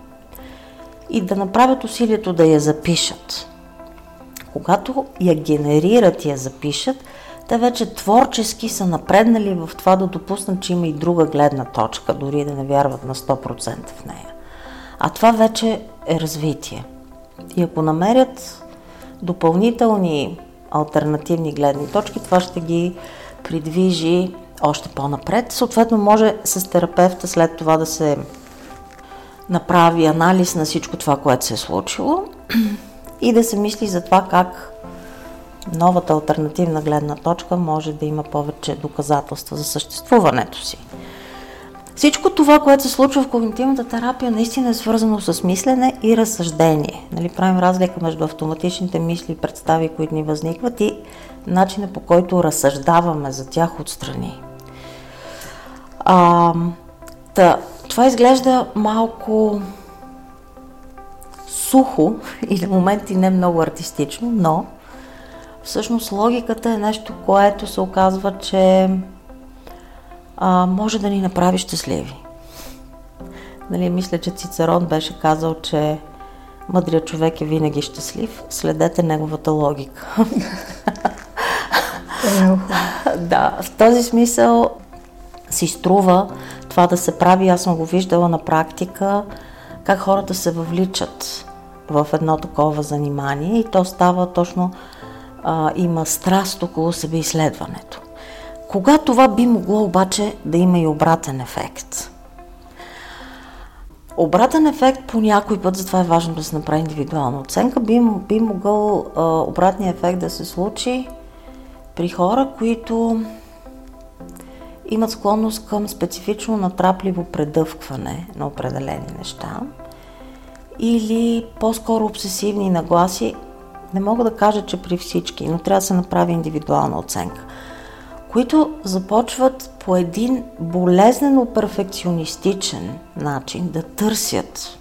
И 1.10 1.20
да 1.20 1.36
направят 1.36 1.84
усилието 1.84 2.32
да 2.32 2.46
я 2.46 2.60
запишат. 2.60 3.46
Когато 4.52 5.06
я 5.20 5.34
генерират 5.34 6.24
и 6.24 6.30
я 6.30 6.36
запишат, 6.36 6.96
те 7.48 7.58
вече 7.58 7.94
творчески 7.94 8.68
са 8.68 8.86
напреднали 8.86 9.54
в 9.54 9.70
това 9.78 9.96
да 9.96 10.06
допуснат, 10.06 10.60
че 10.60 10.72
има 10.72 10.86
и 10.86 10.92
друга 10.92 11.26
гледна 11.26 11.64
точка, 11.64 12.14
дори 12.14 12.44
да 12.44 12.54
не 12.54 12.64
вярват 12.64 13.04
на 13.04 13.14
100% 13.14 13.88
в 13.88 14.04
нея. 14.04 14.34
А 14.98 15.10
това 15.10 15.30
вече 15.32 15.80
е 16.06 16.20
развитие. 16.20 16.84
И 17.56 17.62
ако 17.62 17.82
намерят 17.82 18.64
допълнителни 19.22 20.40
альтернативни 20.70 21.52
гледни 21.52 21.86
точки, 21.86 22.20
това 22.20 22.40
ще 22.40 22.60
ги 22.60 22.96
придвижи 23.44 24.34
още 24.62 24.88
по-напред. 24.88 25.52
Съответно, 25.52 25.98
може 25.98 26.36
с 26.44 26.70
терапевта 26.70 27.28
след 27.28 27.56
това 27.56 27.76
да 27.76 27.86
се 27.86 28.16
направи 29.50 30.06
анализ 30.06 30.54
на 30.54 30.64
всичко 30.64 30.96
това, 30.96 31.16
което 31.16 31.44
се 31.44 31.54
е 31.54 31.56
случило 31.56 32.24
и 33.20 33.32
да 33.32 33.44
се 33.44 33.56
мисли 33.56 33.86
за 33.86 34.00
това 34.00 34.26
как 34.30 34.72
новата 35.74 36.12
альтернативна 36.12 36.82
гледна 36.82 37.14
точка 37.14 37.56
може 37.56 37.92
да 37.92 38.06
има 38.06 38.22
повече 38.22 38.76
доказателства 38.76 39.56
за 39.56 39.64
съществуването 39.64 40.58
си. 40.58 40.78
Всичко 41.98 42.30
това, 42.30 42.58
което 42.58 42.82
се 42.82 42.88
случва 42.88 43.22
в 43.22 43.28
когнитивната 43.28 43.84
терапия, 43.84 44.30
наистина 44.30 44.68
е 44.68 44.74
свързано 44.74 45.20
с 45.20 45.44
мислене 45.44 45.96
и 46.02 46.16
разсъждение. 46.16 47.08
Нали, 47.12 47.28
правим 47.28 47.58
разлика 47.58 47.94
между 48.02 48.24
автоматичните 48.24 48.98
мисли 48.98 49.32
и 49.32 49.36
представи, 49.36 49.88
които 49.88 50.14
ни 50.14 50.22
възникват 50.22 50.80
и 50.80 50.98
начина 51.46 51.86
по 51.86 52.00
който 52.00 52.44
разсъждаваме 52.44 53.32
за 53.32 53.50
тях 53.50 53.80
отстрани. 53.80 54.42
А, 55.98 56.54
та, 57.34 57.58
това 57.98 58.06
изглежда 58.06 58.66
малко 58.74 59.60
сухо 61.48 62.14
и 62.48 62.60
на 62.60 62.68
моменти 62.68 63.16
не 63.16 63.30
много 63.30 63.62
артистично, 63.62 64.30
но 64.34 64.66
всъщност 65.62 66.12
логиката 66.12 66.70
е 66.70 66.76
нещо, 66.76 67.14
което 67.26 67.66
се 67.66 67.80
оказва, 67.80 68.38
че 68.38 68.90
а, 70.36 70.66
може 70.66 70.98
да 70.98 71.10
ни 71.10 71.20
направи 71.20 71.58
щастливи. 71.58 72.14
Нали, 73.70 73.90
мисля, 73.90 74.18
че 74.18 74.30
Цицерон 74.30 74.86
беше 74.86 75.20
казал, 75.20 75.54
че 75.54 75.98
мъдрият 76.68 77.06
човек 77.06 77.40
е 77.40 77.44
винаги 77.44 77.82
щастлив. 77.82 78.42
Следете 78.50 79.02
неговата 79.02 79.50
логика. 79.50 80.16
да, 83.16 83.58
в 83.62 83.70
този 83.70 84.02
смисъл 84.02 84.70
си 85.50 85.66
струва 85.66 86.28
това 86.78 86.86
да 86.86 86.96
се 86.96 87.18
прави. 87.18 87.48
Аз 87.48 87.62
съм 87.62 87.76
го 87.76 87.84
виждала 87.84 88.28
на 88.28 88.38
практика, 88.38 89.24
как 89.84 89.98
хората 89.98 90.34
се 90.34 90.50
въвличат 90.50 91.46
в 91.90 92.06
едно 92.12 92.36
такова 92.36 92.82
занимание 92.82 93.58
и 93.58 93.64
то 93.64 93.84
става 93.84 94.32
точно, 94.32 94.70
а, 95.42 95.72
има 95.76 96.06
страст 96.06 96.62
около 96.62 96.92
себе 96.92 97.16
изследването. 97.16 98.00
Кога 98.68 98.98
това 98.98 99.28
би 99.28 99.46
могло 99.46 99.82
обаче 99.82 100.36
да 100.44 100.58
има 100.58 100.78
и 100.78 100.86
обратен 100.86 101.40
ефект? 101.40 102.10
Обратен 104.16 104.66
ефект 104.66 105.04
по 105.06 105.20
някой 105.20 105.60
път, 105.60 105.76
затова 105.76 106.00
е 106.00 106.04
важно 106.04 106.34
да 106.34 106.44
се 106.44 106.56
направи 106.56 106.80
индивидуална 106.80 107.40
оценка, 107.40 107.80
би, 107.80 108.00
би 108.28 108.40
могъл 108.40 109.06
а, 109.16 109.22
обратния 109.24 109.90
ефект 109.90 110.18
да 110.18 110.30
се 110.30 110.44
случи 110.44 111.08
при 111.96 112.08
хора, 112.08 112.48
които 112.58 113.22
имат 114.88 115.10
склонност 115.10 115.66
към 115.66 115.88
специфично 115.88 116.56
натрапливо 116.56 117.24
предъвкване 117.24 118.28
на 118.36 118.46
определени 118.46 119.06
неща 119.18 119.60
или 120.78 121.46
по-скоро 121.60 122.04
обсесивни 122.04 122.70
нагласи. 122.70 123.34
Не 123.94 124.00
мога 124.00 124.24
да 124.24 124.36
кажа, 124.36 124.66
че 124.66 124.82
при 124.82 124.96
всички, 124.96 125.48
но 125.48 125.58
трябва 125.58 125.80
да 125.80 125.86
се 125.86 125.94
направи 125.94 126.32
индивидуална 126.32 126.98
оценка. 126.98 127.44
които 128.32 128.74
започват 128.84 129.70
по 129.84 129.96
един 129.96 130.44
болезнено 130.60 131.46
перфекционистичен 131.46 132.98
начин 133.16 133.70
да 133.70 133.82
търсят 133.82 134.78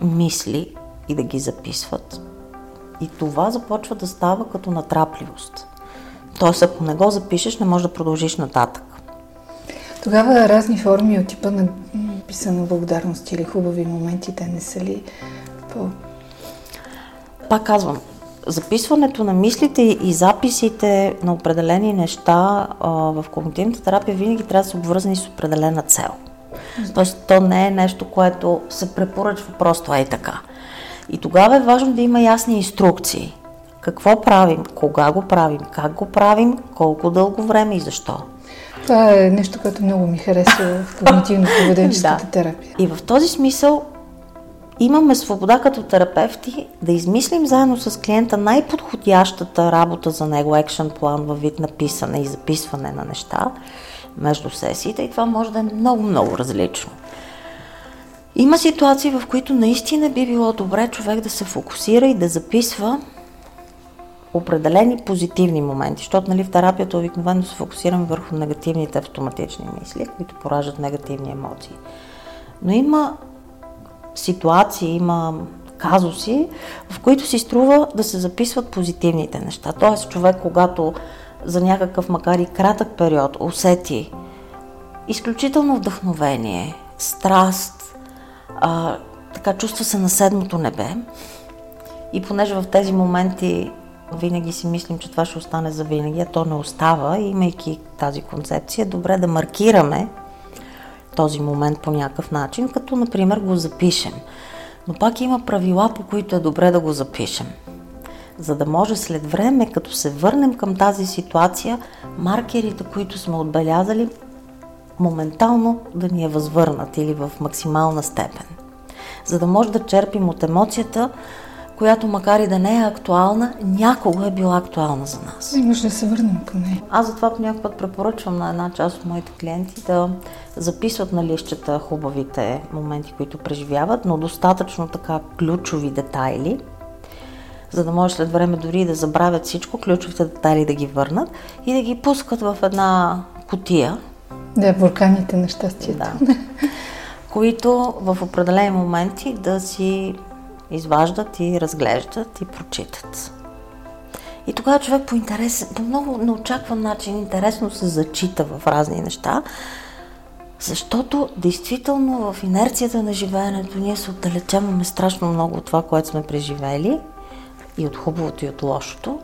мисли 0.00 0.74
и 1.08 1.14
да 1.14 1.22
ги 1.22 1.38
записват. 1.38 2.20
И 3.00 3.08
това 3.08 3.50
започва 3.50 3.94
да 3.94 4.06
става 4.06 4.48
като 4.48 4.70
натрапливост. 4.70 5.66
Тоест, 6.38 6.62
ако 6.62 6.84
не 6.84 6.94
го 6.94 7.10
запишеш, 7.10 7.58
не 7.58 7.66
можеш 7.66 7.88
да 7.88 7.94
продължиш 7.94 8.36
нататък. 8.36 8.95
Тогава 10.02 10.48
разни 10.48 10.78
форми 10.78 11.18
от 11.18 11.26
типа 11.26 11.50
на 11.50 11.68
писана 12.26 12.66
благодарност 12.66 13.32
или 13.32 13.44
хубави 13.44 13.86
моменти, 13.86 14.34
те 14.34 14.46
не 14.46 14.60
са 14.60 14.80
ли 14.80 15.02
по... 15.72 15.88
Пак 17.48 17.62
казвам, 17.62 17.98
записването 18.46 19.24
на 19.24 19.32
мислите 19.32 19.82
и 19.82 20.12
записите 20.12 21.16
на 21.22 21.32
определени 21.32 21.92
неща 21.92 22.66
а, 22.80 22.88
в 22.90 23.24
когнитивната 23.30 23.82
терапия 23.82 24.16
винаги 24.16 24.42
трябва 24.42 24.62
да 24.62 24.68
са 24.70 24.76
обвързани 24.76 25.16
с 25.16 25.28
определена 25.28 25.82
цел. 25.82 26.08
Тоест, 26.94 27.24
то 27.28 27.40
не 27.40 27.66
е 27.66 27.70
нещо, 27.70 28.04
което 28.04 28.60
се 28.68 28.94
препоръчва 28.94 29.52
просто 29.58 29.94
е 29.94 30.04
така. 30.04 30.40
И 31.08 31.18
тогава 31.18 31.56
е 31.56 31.60
важно 31.60 31.92
да 31.92 32.02
има 32.02 32.20
ясни 32.20 32.56
инструкции. 32.56 33.34
Какво 33.80 34.20
правим, 34.20 34.64
кога 34.74 35.12
го 35.12 35.22
правим, 35.22 35.60
как 35.72 35.92
го 35.92 36.06
правим, 36.06 36.58
колко 36.74 37.10
дълго 37.10 37.42
време 37.42 37.76
и 37.76 37.80
защо. 37.80 38.18
Това 38.86 39.14
е 39.14 39.30
нещо, 39.30 39.58
което 39.62 39.84
много 39.84 40.06
ми 40.06 40.18
харесва 40.18 40.64
в 40.64 41.00
когнитивно-поведенческата 41.00 42.24
да. 42.24 42.30
терапия. 42.30 42.74
И 42.78 42.86
в 42.86 43.02
този 43.02 43.28
смисъл 43.28 43.82
имаме 44.80 45.14
свобода 45.14 45.60
като 45.60 45.82
терапевти 45.82 46.66
да 46.82 46.92
измислим 46.92 47.46
заедно 47.46 47.76
с 47.76 48.00
клиента 48.00 48.36
най-подходящата 48.36 49.72
работа 49.72 50.10
за 50.10 50.26
него, 50.26 50.56
екшен 50.56 50.90
план 50.90 51.22
във 51.22 51.40
вид 51.40 51.58
на 51.58 51.68
писане 51.68 52.20
и 52.20 52.26
записване 52.26 52.92
на 52.92 53.04
неща 53.04 53.50
между 54.18 54.50
сесиите 54.50 55.02
и 55.02 55.10
това 55.10 55.26
може 55.26 55.52
да 55.52 55.58
е 55.58 55.62
много-много 55.62 56.38
различно. 56.38 56.90
Има 58.36 58.58
ситуации, 58.58 59.10
в 59.10 59.26
които 59.26 59.54
наистина 59.54 60.08
би 60.10 60.26
било 60.26 60.52
добре 60.52 60.88
човек 60.88 61.20
да 61.20 61.30
се 61.30 61.44
фокусира 61.44 62.06
и 62.06 62.14
да 62.14 62.28
записва 62.28 63.00
определени 64.36 64.96
позитивни 65.06 65.60
моменти, 65.60 66.00
защото 66.02 66.30
нали, 66.30 66.44
в 66.44 66.50
терапията 66.50 66.98
обикновено 66.98 67.42
се 67.42 67.54
фокусираме 67.54 68.04
върху 68.04 68.36
негативните 68.36 68.98
автоматични 68.98 69.66
мисли, 69.80 70.06
които 70.16 70.34
поражат 70.34 70.78
негативни 70.78 71.30
емоции. 71.30 71.74
Но 72.62 72.72
има 72.72 73.16
ситуации, 74.14 74.96
има 74.96 75.34
казуси, 75.78 76.48
в 76.90 77.00
които 77.00 77.26
си 77.26 77.38
струва 77.38 77.88
да 77.94 78.04
се 78.04 78.18
записват 78.18 78.68
позитивните 78.68 79.38
неща. 79.38 79.72
Тоест 79.72 80.10
човек, 80.10 80.36
когато 80.42 80.94
за 81.44 81.60
някакъв, 81.60 82.08
макар 82.08 82.38
и 82.38 82.46
кратък 82.46 82.88
период, 82.88 83.36
усети 83.40 84.12
изключително 85.08 85.76
вдъхновение, 85.76 86.74
страст, 86.98 87.96
а, 88.60 88.96
така 89.34 89.52
чувства 89.52 89.84
се 89.84 89.98
на 89.98 90.08
седмото 90.08 90.58
небе. 90.58 90.88
И 92.12 92.22
понеже 92.22 92.54
в 92.54 92.64
тези 92.66 92.92
моменти 92.92 93.70
винаги 94.12 94.52
си 94.52 94.66
мислим, 94.66 94.98
че 94.98 95.10
това 95.10 95.24
ще 95.24 95.38
остане 95.38 95.70
за 95.70 95.84
винаги, 95.84 96.20
а 96.20 96.26
то 96.26 96.44
не 96.44 96.54
остава, 96.54 97.18
имайки 97.18 97.80
тази 97.98 98.22
концепция, 98.22 98.86
добре 98.86 99.16
да 99.16 99.26
маркираме 99.26 100.08
този 101.16 101.40
момент 101.40 101.80
по 101.80 101.90
някакъв 101.90 102.30
начин, 102.30 102.68
като 102.68 102.96
например 102.96 103.38
го 103.38 103.56
запишем. 103.56 104.12
Но 104.88 104.94
пак 104.94 105.20
има 105.20 105.40
правила, 105.46 105.90
по 105.94 106.02
които 106.02 106.36
е 106.36 106.40
добре 106.40 106.70
да 106.70 106.80
го 106.80 106.92
запишем. 106.92 107.46
За 108.38 108.54
да 108.54 108.66
може 108.66 108.96
след 108.96 109.30
време, 109.30 109.72
като 109.72 109.92
се 109.92 110.10
върнем 110.10 110.54
към 110.54 110.76
тази 110.76 111.06
ситуация, 111.06 111.78
маркерите, 112.18 112.84
които 112.84 113.18
сме 113.18 113.36
отбелязали, 113.36 114.08
моментално 114.98 115.80
да 115.94 116.08
ни 116.08 116.24
е 116.24 116.28
възвърнат 116.28 116.96
или 116.96 117.14
в 117.14 117.30
максимална 117.40 118.02
степен. 118.02 118.46
За 119.24 119.38
да 119.38 119.46
може 119.46 119.72
да 119.72 119.86
черпим 119.86 120.28
от 120.28 120.42
емоцията, 120.42 121.10
която 121.76 122.06
макар 122.06 122.40
и 122.40 122.48
да 122.48 122.58
не 122.58 122.78
е 122.78 122.84
актуална, 122.84 123.52
някога 123.62 124.26
е 124.26 124.30
била 124.30 124.56
актуална 124.56 125.06
за 125.06 125.18
нас. 125.20 125.52
И 125.56 125.62
може 125.62 125.82
да 125.82 125.90
се 125.90 126.06
върнем 126.06 126.44
към 126.46 126.62
нея. 126.62 126.82
Аз 126.90 127.06
затова 127.06 127.34
по 127.34 127.42
някакъв 127.42 127.62
път 127.62 127.74
препоръчвам 127.74 128.38
на 128.38 128.50
една 128.50 128.70
част 128.70 128.96
от 128.96 129.04
моите 129.04 129.32
клиенти 129.40 129.82
да 129.86 130.10
записват 130.56 131.12
на 131.12 131.24
лищата 131.24 131.78
хубавите 131.78 132.62
моменти, 132.72 133.14
които 133.16 133.38
преживяват, 133.38 134.04
но 134.04 134.16
достатъчно 134.16 134.88
така 134.88 135.20
ключови 135.38 135.90
детайли, 135.90 136.60
за 137.70 137.84
да 137.84 137.92
може 137.92 138.14
след 138.14 138.32
време 138.32 138.56
дори 138.56 138.84
да 138.84 138.94
забравят 138.94 139.44
всичко, 139.44 139.78
ключовите 139.78 140.24
детайли 140.24 140.64
да 140.64 140.74
ги 140.74 140.86
върнат 140.86 141.30
и 141.66 141.74
да 141.74 141.82
ги 141.82 142.00
пускат 142.02 142.40
в 142.40 142.56
една 142.62 143.22
котия. 143.48 143.98
Да, 144.56 144.72
бурканите 144.72 145.36
на 145.36 145.48
щастието. 145.48 145.98
Да. 145.98 146.36
които 147.36 147.94
в 148.00 148.18
определени 148.22 148.70
моменти 148.70 149.34
да 149.34 149.60
си 149.60 150.14
изваждат 150.70 151.40
и 151.40 151.60
разглеждат 151.60 152.40
и 152.40 152.44
прочитат. 152.44 153.32
И 154.46 154.52
тогава 154.52 154.78
човек 154.78 155.06
по 155.06 155.14
интерес, 155.14 155.70
по 155.74 155.82
много 155.82 156.18
неочакван 156.18 156.80
начин, 156.80 157.18
интересно 157.18 157.70
се 157.70 157.86
зачита 157.86 158.44
в 158.44 158.66
разни 158.66 159.00
неща, 159.00 159.42
защото 160.60 161.28
действително 161.36 162.32
в 162.32 162.42
инерцията 162.42 163.02
на 163.02 163.12
живеенето 163.12 163.78
ние 163.78 163.96
се 163.96 164.10
отдалечаваме 164.10 164.84
страшно 164.84 165.32
много 165.32 165.56
от 165.56 165.64
това, 165.64 165.82
което 165.82 166.08
сме 166.08 166.22
преживели 166.22 167.00
и 167.78 167.86
от 167.86 167.96
хубавото 167.96 168.44
и 168.44 168.48
от 168.48 168.62
лошото. 168.62 169.18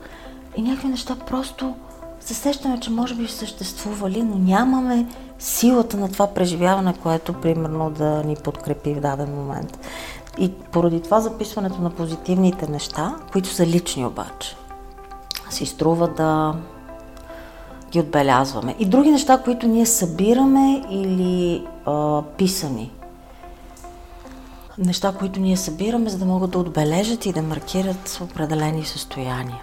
И 0.57 0.63
някакви 0.63 0.89
неща 0.89 1.17
просто 1.27 1.75
се 2.21 2.35
сещаме, 2.35 2.81
че 2.81 2.91
може 2.91 3.15
би 3.15 3.29
съществували, 3.29 4.23
но 4.23 4.39
нямаме 4.39 5.07
силата 5.39 5.97
на 5.97 6.13
това 6.13 6.27
преживяване, 6.27 6.95
което 7.03 7.33
примерно 7.33 7.91
да 7.91 8.23
ни 8.25 8.37
подкрепи 8.37 8.95
в 8.95 9.01
даден 9.01 9.35
момент. 9.35 9.79
И 10.39 10.53
поради 10.53 11.01
това 11.01 11.21
записването 11.21 11.81
на 11.81 11.91
позитивните 11.91 12.67
неща, 12.71 13.17
които 13.33 13.49
са 13.49 13.67
лични 13.67 14.07
обаче, 14.07 14.57
си 15.51 15.67
струва 15.67 16.09
да 16.09 16.55
ги 17.91 18.01
отбелязваме. 18.01 18.75
И 18.79 18.87
други 18.87 19.11
неща, 19.11 19.41
които 19.45 19.67
ние 19.67 19.87
събираме 19.87 20.83
или 20.91 21.67
а, 21.87 22.23
писани. 22.23 22.91
Неща, 24.79 25.15
които 25.19 25.41
ние 25.41 25.57
събираме, 25.57 26.11
за 26.11 26.19
да 26.19 26.25
могат 26.25 26.51
да 26.51 26.59
отбележат 26.59 27.27
и 27.27 27.33
да 27.33 27.43
маркират 27.43 28.21
определени 28.23 28.85
състояния. 28.85 29.63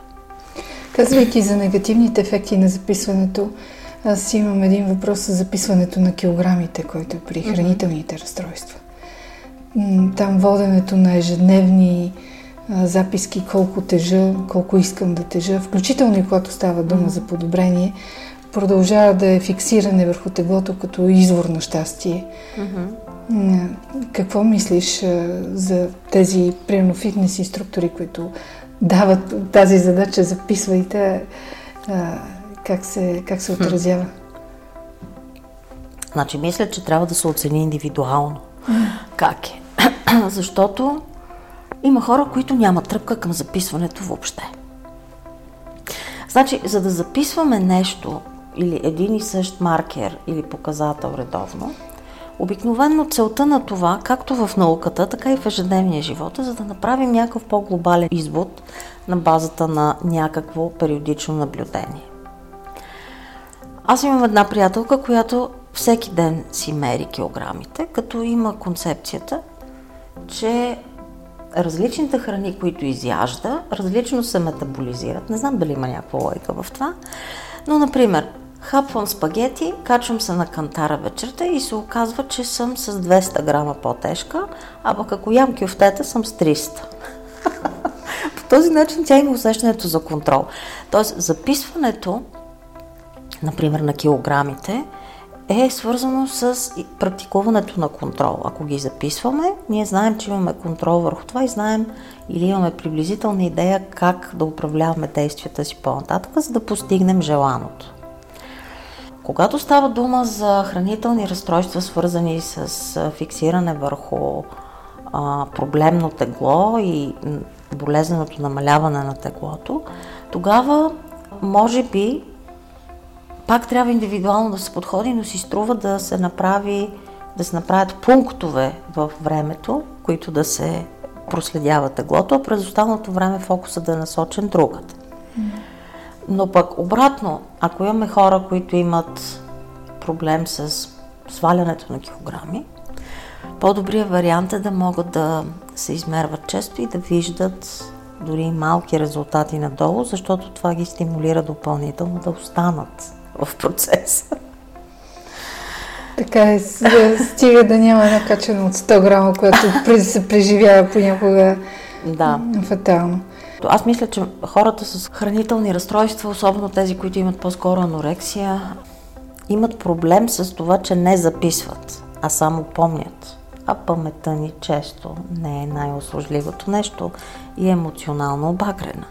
Казвайки 0.96 1.42
за 1.42 1.58
негативните 1.58 2.22
ефекти 2.22 2.58
на 2.58 2.68
записването, 2.68 3.50
аз 4.06 4.34
имам 4.34 4.64
един 4.64 4.86
въпрос 4.86 5.20
за 5.20 5.34
записването 5.34 6.00
на 6.00 6.16
килограмите, 6.16 6.84
който 6.84 7.18
е 7.18 7.20
при 7.20 7.42
хранителните 7.42 8.20
разстройства 8.20 8.80
там 10.16 10.38
воденето 10.40 10.98
на 10.98 11.16
ежедневни 11.16 12.14
записки, 12.70 13.44
колко 13.52 13.82
тежа, 13.82 14.34
колко 14.50 14.78
искам 14.78 15.16
да 15.16 15.24
тежа, 15.24 15.60
включително 15.60 16.20
и 16.20 16.24
когато 16.24 16.52
става 16.52 16.84
дума 16.84 17.10
за 17.10 17.22
подобрение, 17.22 17.94
продължава 18.52 19.14
да 19.14 19.28
е 19.28 19.40
фиксиране 19.40 20.06
върху 20.06 20.30
теглото 20.30 20.80
като 20.80 21.10
извор 21.10 21.46
на 21.46 21.62
щастие. 21.62 22.26
Mm-hmm. 22.58 23.68
Какво 24.14 24.44
мислиш 24.44 25.06
за 25.54 25.88
тези, 26.12 26.54
примерно, 26.68 26.94
фитнес 26.94 27.40
инструктори, 27.40 27.90
които 27.90 28.32
дават 28.82 29.52
тази 29.52 29.78
задача, 29.78 30.24
записвайте 30.24 31.22
как, 32.66 32.86
се, 32.86 33.24
как 33.28 33.42
се 33.42 33.52
отразява? 33.52 34.06
Значи, 36.14 36.38
мисля, 36.38 36.70
че 36.70 36.86
трябва 36.86 37.06
да 37.06 37.16
се 37.16 37.28
оцени 37.28 37.64
индивидуално. 37.64 38.38
Как 39.16 39.50
е? 39.50 39.62
Защото 40.28 41.02
има 41.84 42.02
хора, 42.02 42.28
които 42.34 42.54
нямат 42.54 42.88
тръпка 42.88 43.20
към 43.20 43.34
записването 43.34 44.04
въобще. 44.04 44.52
Значи, 46.30 46.62
за 46.66 46.82
да 46.82 46.90
записваме 46.90 47.60
нещо 47.60 48.22
или 48.56 48.82
един 48.84 49.16
и 49.16 49.22
същ 49.22 49.62
маркер 49.62 50.18
или 50.28 50.44
показател 50.44 51.14
редовно, 51.18 51.72
обикновено 52.40 53.06
целта 53.06 53.46
на 53.46 53.66
това, 53.66 54.00
както 54.04 54.36
в 54.36 54.58
науката, 54.58 55.10
така 55.10 55.32
и 55.32 55.38
в 55.38 55.46
ежедневния 55.46 56.02
живот, 56.02 56.40
е 56.40 56.44
за 56.44 56.54
да 56.54 56.64
направим 56.64 57.12
някакъв 57.12 57.44
по-глобален 57.44 58.08
извод 58.12 58.62
на 59.08 59.18
базата 59.18 59.68
на 59.68 59.96
някакво 60.04 60.70
периодично 60.70 61.34
наблюдение. 61.34 62.10
Аз 63.86 64.04
имам 64.04 64.24
една 64.24 64.50
приятелка, 64.50 65.02
която 65.02 65.50
всеки 65.74 66.12
ден 66.12 66.44
си 66.52 66.74
мери 66.74 67.06
килограмите, 67.06 67.86
като 67.86 68.22
има 68.22 68.60
концепцията, 68.60 69.42
че 70.28 70.80
различните 71.58 72.20
храни, 72.20 72.60
които 72.60 72.86
изяжда, 72.86 73.64
различно 73.74 74.24
се 74.24 74.40
метаболизират. 74.40 75.30
Не 75.30 75.38
знам 75.38 75.58
дали 75.58 75.74
има 75.74 75.88
някаква 75.88 76.20
лойка 76.20 76.54
в 76.54 76.72
това, 76.72 76.94
но, 77.68 77.80
например, 77.80 78.28
хапвам 78.60 79.08
спагети, 79.08 79.74
качвам 79.84 80.22
се 80.22 80.34
на 80.34 80.46
кантара 80.46 80.98
вечерта 80.98 81.46
и 81.46 81.60
се 81.60 81.76
оказва, 81.76 82.28
че 82.28 82.44
съм 82.44 82.78
с 82.78 83.02
200 83.02 83.44
грама 83.44 83.74
по-тежка, 83.74 84.48
а 84.84 84.94
пък 84.94 85.12
ако 85.12 85.32
ям 85.32 85.56
кюфтета, 85.56 86.04
съм 86.04 86.26
с 86.26 86.32
300. 86.32 86.70
По 88.36 88.44
този 88.50 88.70
начин 88.70 89.06
тя 89.06 89.18
има 89.18 89.32
усещането 89.32 89.88
за 89.88 90.00
контрол. 90.00 90.46
Тоест, 90.92 91.22
записването 91.22 92.22
например 93.44 93.80
на 93.80 93.94
килограмите, 93.94 94.86
е 95.50 95.70
свързано 95.70 96.28
с 96.28 96.72
практикуването 97.00 97.80
на 97.80 97.90
контрол. 97.90 98.38
Ако 98.44 98.66
ги 98.66 98.80
записваме, 98.80 99.44
ние 99.70 99.86
знаем, 99.86 100.18
че 100.18 100.30
имаме 100.30 100.54
контрол 100.54 101.00
върху 101.00 101.26
това 101.26 101.44
и 101.44 101.48
знаем 101.48 101.86
или 102.30 102.46
имаме 102.46 102.72
приблизителна 102.72 103.44
идея 103.44 103.86
как 103.90 104.32
да 104.34 104.46
управляваме 104.46 105.08
действията 105.08 105.66
си 105.66 105.76
по-нататък, 105.76 106.40
за 106.40 106.54
да 106.54 106.66
постигнем 106.66 107.22
желаното. 107.22 107.94
Когато 109.24 109.60
става 109.60 109.90
дума 109.90 110.26
за 110.26 110.64
хранителни 110.68 111.30
разстройства, 111.30 111.82
свързани 111.82 112.42
с 112.42 113.12
фиксиране 113.12 113.74
върху 113.74 114.44
а, 115.14 115.46
проблемно 115.56 116.10
тегло 116.10 116.78
и 116.80 117.16
болезненото 117.76 118.42
намаляване 118.42 119.04
на 119.04 119.14
теглото, 119.14 119.82
тогава 120.32 120.92
може 121.42 121.84
би 121.84 122.24
пак 123.50 123.68
трябва 123.68 123.92
индивидуално 123.92 124.52
да 124.52 124.58
се 124.58 124.74
подходи, 124.74 125.14
но 125.14 125.24
си 125.24 125.38
струва 125.38 125.76
да 125.76 126.00
се 126.00 126.18
направи 126.18 126.90
да 127.38 127.44
се 127.44 127.56
направят 127.56 127.96
пунктове 127.96 128.80
в 128.96 129.12
времето, 129.22 129.84
които 130.04 130.32
да 130.32 130.44
се 130.44 130.86
проследява 131.30 131.90
теглото, 131.90 132.36
а 132.36 132.44
през 132.44 132.68
останалото 132.68 133.12
време 133.12 133.40
фокуса 133.40 133.82
да 133.82 133.94
е 133.94 133.96
насочен 133.96 134.48
другата. 134.48 134.96
Но 136.28 136.52
пък 136.52 136.78
обратно, 136.78 137.42
ако 137.60 137.84
имаме 137.84 138.08
хора, 138.08 138.44
които 138.50 138.76
имат 138.76 139.44
проблем 140.02 140.48
с 140.48 140.90
свалянето 141.30 141.94
на 141.94 142.00
килограми, 142.00 142.66
по-добрият 143.60 144.10
вариант 144.10 144.54
е 144.54 144.60
да 144.60 144.72
могат 144.72 145.12
да 145.12 145.44
се 145.76 145.94
измерват 145.94 146.48
често 146.48 146.82
и 146.82 146.88
да 146.88 146.98
виждат 146.98 147.92
дори 148.22 148.52
малки 148.52 149.00
резултати 149.00 149.60
надолу, 149.60 150.04
защото 150.04 150.52
това 150.52 150.74
ги 150.74 150.86
стимулира 150.86 151.44
допълнително 151.44 152.20
да 152.20 152.30
останат 152.30 153.19
в 153.46 153.56
процеса. 153.56 154.26
Така 156.18 156.54
е, 156.54 156.60
стига 157.34 157.64
да 157.64 157.78
няма 157.78 158.06
накачано 158.06 158.66
от 158.66 158.74
100 158.74 159.02
грама, 159.02 159.34
което 159.34 159.58
се 160.00 160.28
преживява 160.28 160.90
понякога 160.90 161.58
да. 162.06 162.40
фатално. 162.64 163.20
Аз 163.64 163.86
мисля, 163.86 164.08
че 164.08 164.22
хората 164.46 164.86
с 164.86 165.10
хранителни 165.14 165.74
разстройства, 165.74 166.30
особено 166.30 166.70
тези, 166.70 166.98
които 166.98 167.20
имат 167.20 167.40
по-скоро 167.40 167.82
анорексия, 167.82 168.62
имат 169.50 169.80
проблем 169.80 170.30
с 170.30 170.56
това, 170.56 170.78
че 170.78 170.96
не 170.96 171.18
записват, 171.18 172.04
а 172.22 172.30
само 172.30 172.64
помнят. 172.64 173.38
А 173.66 173.76
паметта 173.76 174.32
ни 174.32 174.54
често 174.62 175.16
не 175.40 175.64
е 175.64 175.68
най-услужливото 175.68 176.72
нещо 176.72 177.12
и 177.58 177.68
е 177.68 177.72
емоционално 177.72 178.50
обагрена. 178.50 179.06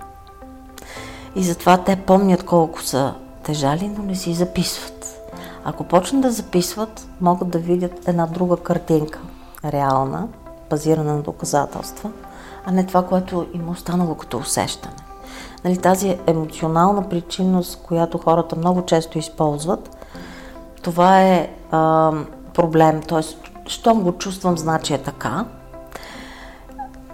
И 1.36 1.44
затова 1.44 1.78
те 1.78 1.96
помнят 1.96 2.42
колко 2.42 2.82
са 2.82 3.14
тежали, 3.48 3.88
но 3.88 4.02
не 4.02 4.14
си 4.14 4.34
записват. 4.34 5.20
Ако 5.64 5.84
почнат 5.84 6.22
да 6.22 6.30
записват, 6.30 7.08
могат 7.20 7.48
да 7.48 7.58
видят 7.58 8.08
една 8.08 8.26
друга 8.26 8.56
картинка, 8.56 9.18
реална, 9.64 10.28
базирана 10.70 11.14
на 11.14 11.22
доказателства, 11.22 12.10
а 12.66 12.72
не 12.72 12.86
това, 12.86 13.06
което 13.06 13.46
им 13.54 13.68
е 13.68 13.70
останало 13.70 14.14
като 14.14 14.38
усещане. 14.38 14.94
Нали, 15.64 15.76
тази 15.76 16.18
емоционална 16.26 17.08
причинност, 17.08 17.82
която 17.82 18.18
хората 18.18 18.56
много 18.56 18.82
често 18.82 19.18
използват, 19.18 19.96
това 20.82 21.22
е 21.22 21.50
а, 21.70 22.12
проблем. 22.54 23.02
Тоест, 23.08 23.38
щом 23.66 24.02
го 24.02 24.12
чувствам, 24.12 24.58
значи 24.58 24.94
е 24.94 24.98
така. 24.98 25.44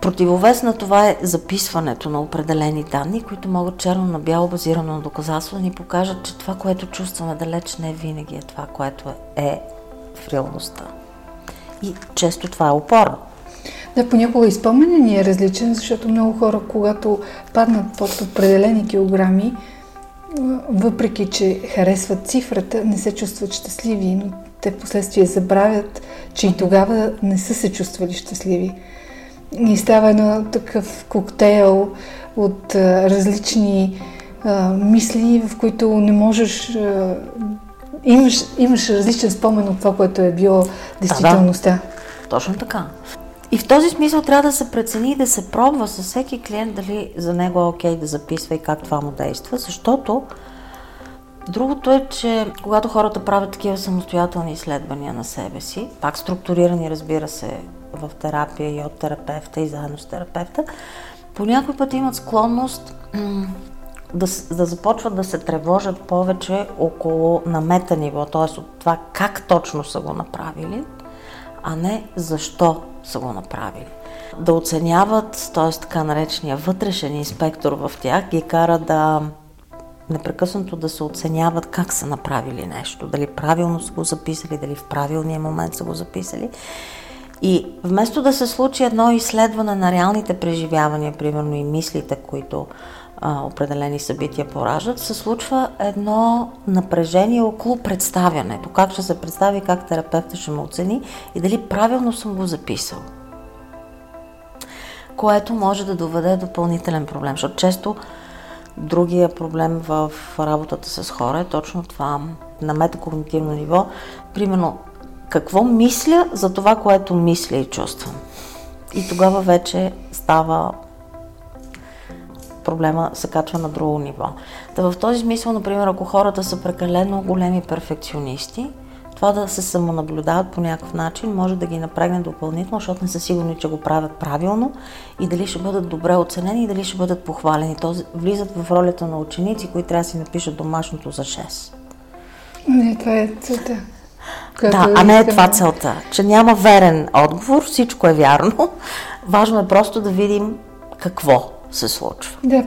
Противовес 0.05 0.63
на 0.63 0.73
това 0.73 1.09
е 1.09 1.17
записването 1.23 2.11
на 2.11 2.21
определени 2.21 2.85
данни, 2.85 3.23
които 3.23 3.49
могат 3.49 3.77
черно 3.77 4.05
на 4.05 4.19
бяло, 4.19 4.49
базирано 4.49 4.93
на 4.93 5.01
доказателство, 5.01 5.59
ни 5.59 5.71
покажат, 5.71 6.25
че 6.25 6.39
това, 6.39 6.55
което 6.55 6.87
чувстваме 6.87 7.35
далеч, 7.35 7.77
не 7.77 7.93
винаги 7.93 8.37
е 8.37 8.41
това, 8.41 8.67
което 8.73 9.05
е 9.37 9.61
в 10.15 10.29
реалността. 10.29 10.85
И 11.83 11.95
често 12.15 12.49
това 12.49 12.69
е 12.69 12.71
опора. 12.71 13.17
Да, 13.97 14.09
понякога 14.09 14.47
изпълнение 14.47 14.99
ни 14.99 15.17
е 15.17 15.25
различен, 15.25 15.75
защото 15.75 16.09
много 16.09 16.39
хора, 16.39 16.61
когато 16.69 17.19
паднат 17.55 17.99
под 17.99 18.21
определени 18.21 18.87
килограми, 18.87 19.57
въпреки, 20.69 21.31
че 21.31 21.61
харесват 21.75 22.27
цифрата, 22.27 22.85
не 22.85 22.99
се 22.99 23.15
чувстват 23.15 23.53
щастливи, 23.53 24.15
но 24.15 24.25
те 24.61 24.77
последствие 24.77 25.27
забравят, 25.27 26.03
че 26.35 26.47
и 26.47 26.57
тогава 26.57 27.13
не 27.23 27.39
са 27.39 27.55
се 27.55 27.73
чувствали 27.73 28.13
щастливи. 28.13 28.75
И 29.59 29.77
става 29.77 30.11
едно 30.11 30.45
такъв 30.53 31.05
коктейл 31.09 31.89
от 32.37 32.75
а, 32.75 33.11
различни 33.11 34.03
а, 34.45 34.69
мисли, 34.69 35.43
в 35.49 35.59
които 35.59 35.89
не 35.89 36.13
можеш. 36.13 36.77
А, 36.77 37.15
имаш, 38.05 38.45
имаш 38.59 38.91
различен 38.91 39.31
спомен 39.31 39.69
от 39.69 39.79
това, 39.79 39.97
което 39.97 40.23
е 40.23 40.33
било 40.33 40.65
действителността. 41.01 41.71
Да, 41.71 41.77
да. 41.77 42.29
Точно 42.29 42.55
така. 42.55 42.87
И 43.51 43.59
в 43.59 43.69
този 43.69 43.91
смисъл 43.91 44.23
трябва 44.23 44.43
да 44.43 44.53
се 44.53 44.71
прецени 44.71 45.13
и 45.13 45.17
да 45.17 45.27
се 45.27 45.51
пробва 45.51 45.89
с 45.89 46.03
всеки 46.03 46.43
клиент 46.43 46.75
дали 46.75 47.13
за 47.17 47.35
него 47.35 47.61
е 47.61 47.65
окей 47.65 47.97
да 47.97 48.07
записва 48.07 48.55
и 48.55 48.59
как 48.59 48.83
това 48.83 49.01
му 49.01 49.11
действа, 49.11 49.59
защото 49.59 50.23
Другото 51.49 51.93
е, 51.93 52.07
че 52.11 52.47
когато 52.63 52.89
хората 52.89 53.25
правят 53.25 53.51
такива 53.51 53.79
самостоятелни 53.79 54.53
изследвания 54.53 55.13
на 55.13 55.25
себе 55.25 55.61
си, 55.61 55.89
пак 56.01 56.19
структурирани, 56.19 56.91
разбира 56.91 57.29
се, 57.29 57.61
в 57.95 58.11
терапия 58.15 58.77
и 58.77 58.85
от 58.85 58.93
терапевта 58.93 59.61
и 59.61 59.69
заедно 59.69 59.99
с 59.99 60.07
терапевта, 60.07 60.65
по 61.35 61.47
някой 61.47 61.77
път 61.77 61.93
имат 61.93 62.15
склонност 62.15 62.95
да, 64.15 64.27
да 64.51 64.67
започват 64.67 65.17
да 65.17 65.25
се 65.25 65.39
тревожат 65.39 66.01
повече 66.01 66.69
около 66.79 67.43
на 67.47 67.61
мета 67.61 67.97
ниво, 67.97 68.27
т.е. 68.27 68.61
от 68.61 68.79
това 68.79 68.99
как 69.13 69.47
точно 69.49 69.85
са 69.85 70.01
го 70.01 70.13
направили, 70.13 70.85
а 71.63 71.77
не 71.77 72.07
защо 72.17 72.83
са 73.05 73.19
го 73.19 73.33
направили. 73.33 73.87
Да 74.39 74.53
оценяват, 74.53 75.51
т.е. 75.55 75.81
така 75.81 76.05
наречения 76.05 76.57
вътрешен 76.57 77.17
инспектор 77.17 77.73
в 77.73 77.93
тях 78.03 78.29
ги 78.29 78.43
кара 78.43 78.79
да 78.79 79.23
непрекъснато 80.11 80.77
да 80.77 80.89
се 80.89 81.05
оценяват 81.05 81.67
как 81.67 81.93
са 81.93 82.07
направили 82.07 82.67
нещо, 82.67 83.07
дали 83.07 83.27
правилно 83.27 83.81
са 83.81 83.93
го 83.93 84.05
записали, 84.05 84.59
дали 84.59 84.75
в 84.75 84.85
правилния 84.85 85.41
момент 85.41 85.75
са 85.75 85.85
го 85.85 85.95
записали. 85.95 86.51
И 87.43 87.67
вместо 87.85 88.23
да 88.23 88.33
се 88.33 88.47
случи 88.47 88.85
едно 88.85 89.11
изследване 89.11 89.75
на 89.75 89.93
реалните 89.93 90.35
преживявания, 90.35 91.13
примерно 91.13 91.55
и 91.55 91.65
мислите, 91.65 92.17
които 92.17 92.67
а, 93.21 93.43
определени 93.43 93.99
събития 93.99 94.49
пораждат, 94.49 94.99
се 94.99 95.15
случва 95.15 95.69
едно 95.79 96.53
напрежение 96.67 97.43
около 97.43 97.77
представянето. 97.77 98.69
Как 98.69 98.93
ще 98.93 99.03
се 99.03 99.21
представи, 99.21 99.61
как 99.61 99.87
терапевта 99.87 100.37
ще 100.37 100.51
ме 100.51 100.61
оцени 100.61 101.03
и 101.35 101.41
дали 101.41 101.63
правилно 101.63 102.13
съм 102.13 102.35
го 102.35 102.47
записал. 102.47 102.99
Което 105.17 105.55
може 105.55 105.87
да 105.87 105.95
доведе 105.95 106.37
допълнителен 106.37 107.07
проблем, 107.07 107.33
защото 107.33 107.57
често 107.57 107.97
Другия 108.77 109.29
проблем 109.29 109.79
в 109.79 110.13
работата 110.39 110.89
с 110.89 111.11
хора 111.11 111.39
е 111.39 111.45
точно 111.45 111.83
това 111.83 112.21
на 112.63 112.75
метакогнитивно 112.75 113.53
ниво. 113.53 113.87
Примерно, 114.35 114.79
какво 115.35 115.65
мисля 115.65 116.27
за 116.33 116.55
това, 116.55 116.77
което 116.77 117.15
мисля 117.15 117.57
и 117.57 117.65
чувствам. 117.65 118.15
И 118.95 119.09
тогава 119.09 119.41
вече 119.41 119.93
става 120.13 120.73
проблема 122.65 123.11
се 123.15 123.31
качва 123.31 123.59
на 123.59 123.69
друго 123.69 123.99
ниво. 123.99 124.29
Та 124.75 124.91
в 124.91 124.97
този 124.97 125.21
смисъл, 125.21 125.53
например, 125.53 125.87
ако 125.87 126.05
хората 126.05 126.45
са 126.45 126.63
прекалено 126.63 127.23
големи 127.23 127.63
перфекционисти, 127.69 128.71
това 129.17 129.33
да 129.33 129.49
се 129.49 129.63
самонаблюдават 129.63 130.49
по 130.49 130.61
някакъв 130.61 130.95
начин 130.95 131.35
може 131.35 131.57
да 131.57 131.67
ги 131.67 131.79
напрегне 131.79 132.21
допълнително, 132.21 132.81
защото 132.81 133.05
не 133.05 133.09
са 133.09 133.21
сигурни, 133.21 133.57
че 133.59 133.69
го 133.69 133.81
правят 133.81 134.13
правилно 134.13 134.73
и 135.21 135.27
дали 135.27 135.47
ще 135.47 135.59
бъдат 135.59 135.89
добре 135.89 136.17
оценени 136.17 136.65
и 136.65 136.67
дали 136.67 136.85
ще 136.85 136.97
бъдат 136.97 137.25
похвалени. 137.25 137.77
То 137.77 137.95
влизат 138.15 138.51
в 138.57 138.71
ролята 138.71 139.07
на 139.07 139.19
ученици, 139.19 139.71
които 139.73 139.89
трябва 139.89 140.03
да 140.03 140.09
си 140.09 140.19
напишат 140.19 140.57
домашното 140.57 141.11
за 141.11 141.23
6. 141.23 141.75
Не, 142.69 142.97
това 142.99 143.13
е 143.13 143.29
целта. 143.41 143.77
Да, 144.61 144.93
а 144.97 145.05
не 145.05 145.19
е 145.19 145.27
това 145.27 145.49
целта. 145.49 145.95
Че 146.11 146.23
няма 146.23 146.55
верен 146.55 147.09
отговор, 147.13 147.65
всичко 147.65 148.07
е 148.07 148.13
вярно. 148.13 148.69
Важно 149.29 149.61
е 149.61 149.69
просто 149.69 150.01
да 150.01 150.11
видим 150.11 150.55
какво 150.99 151.51
се 151.71 151.89
случва. 151.89 152.37
Да, 152.45 152.65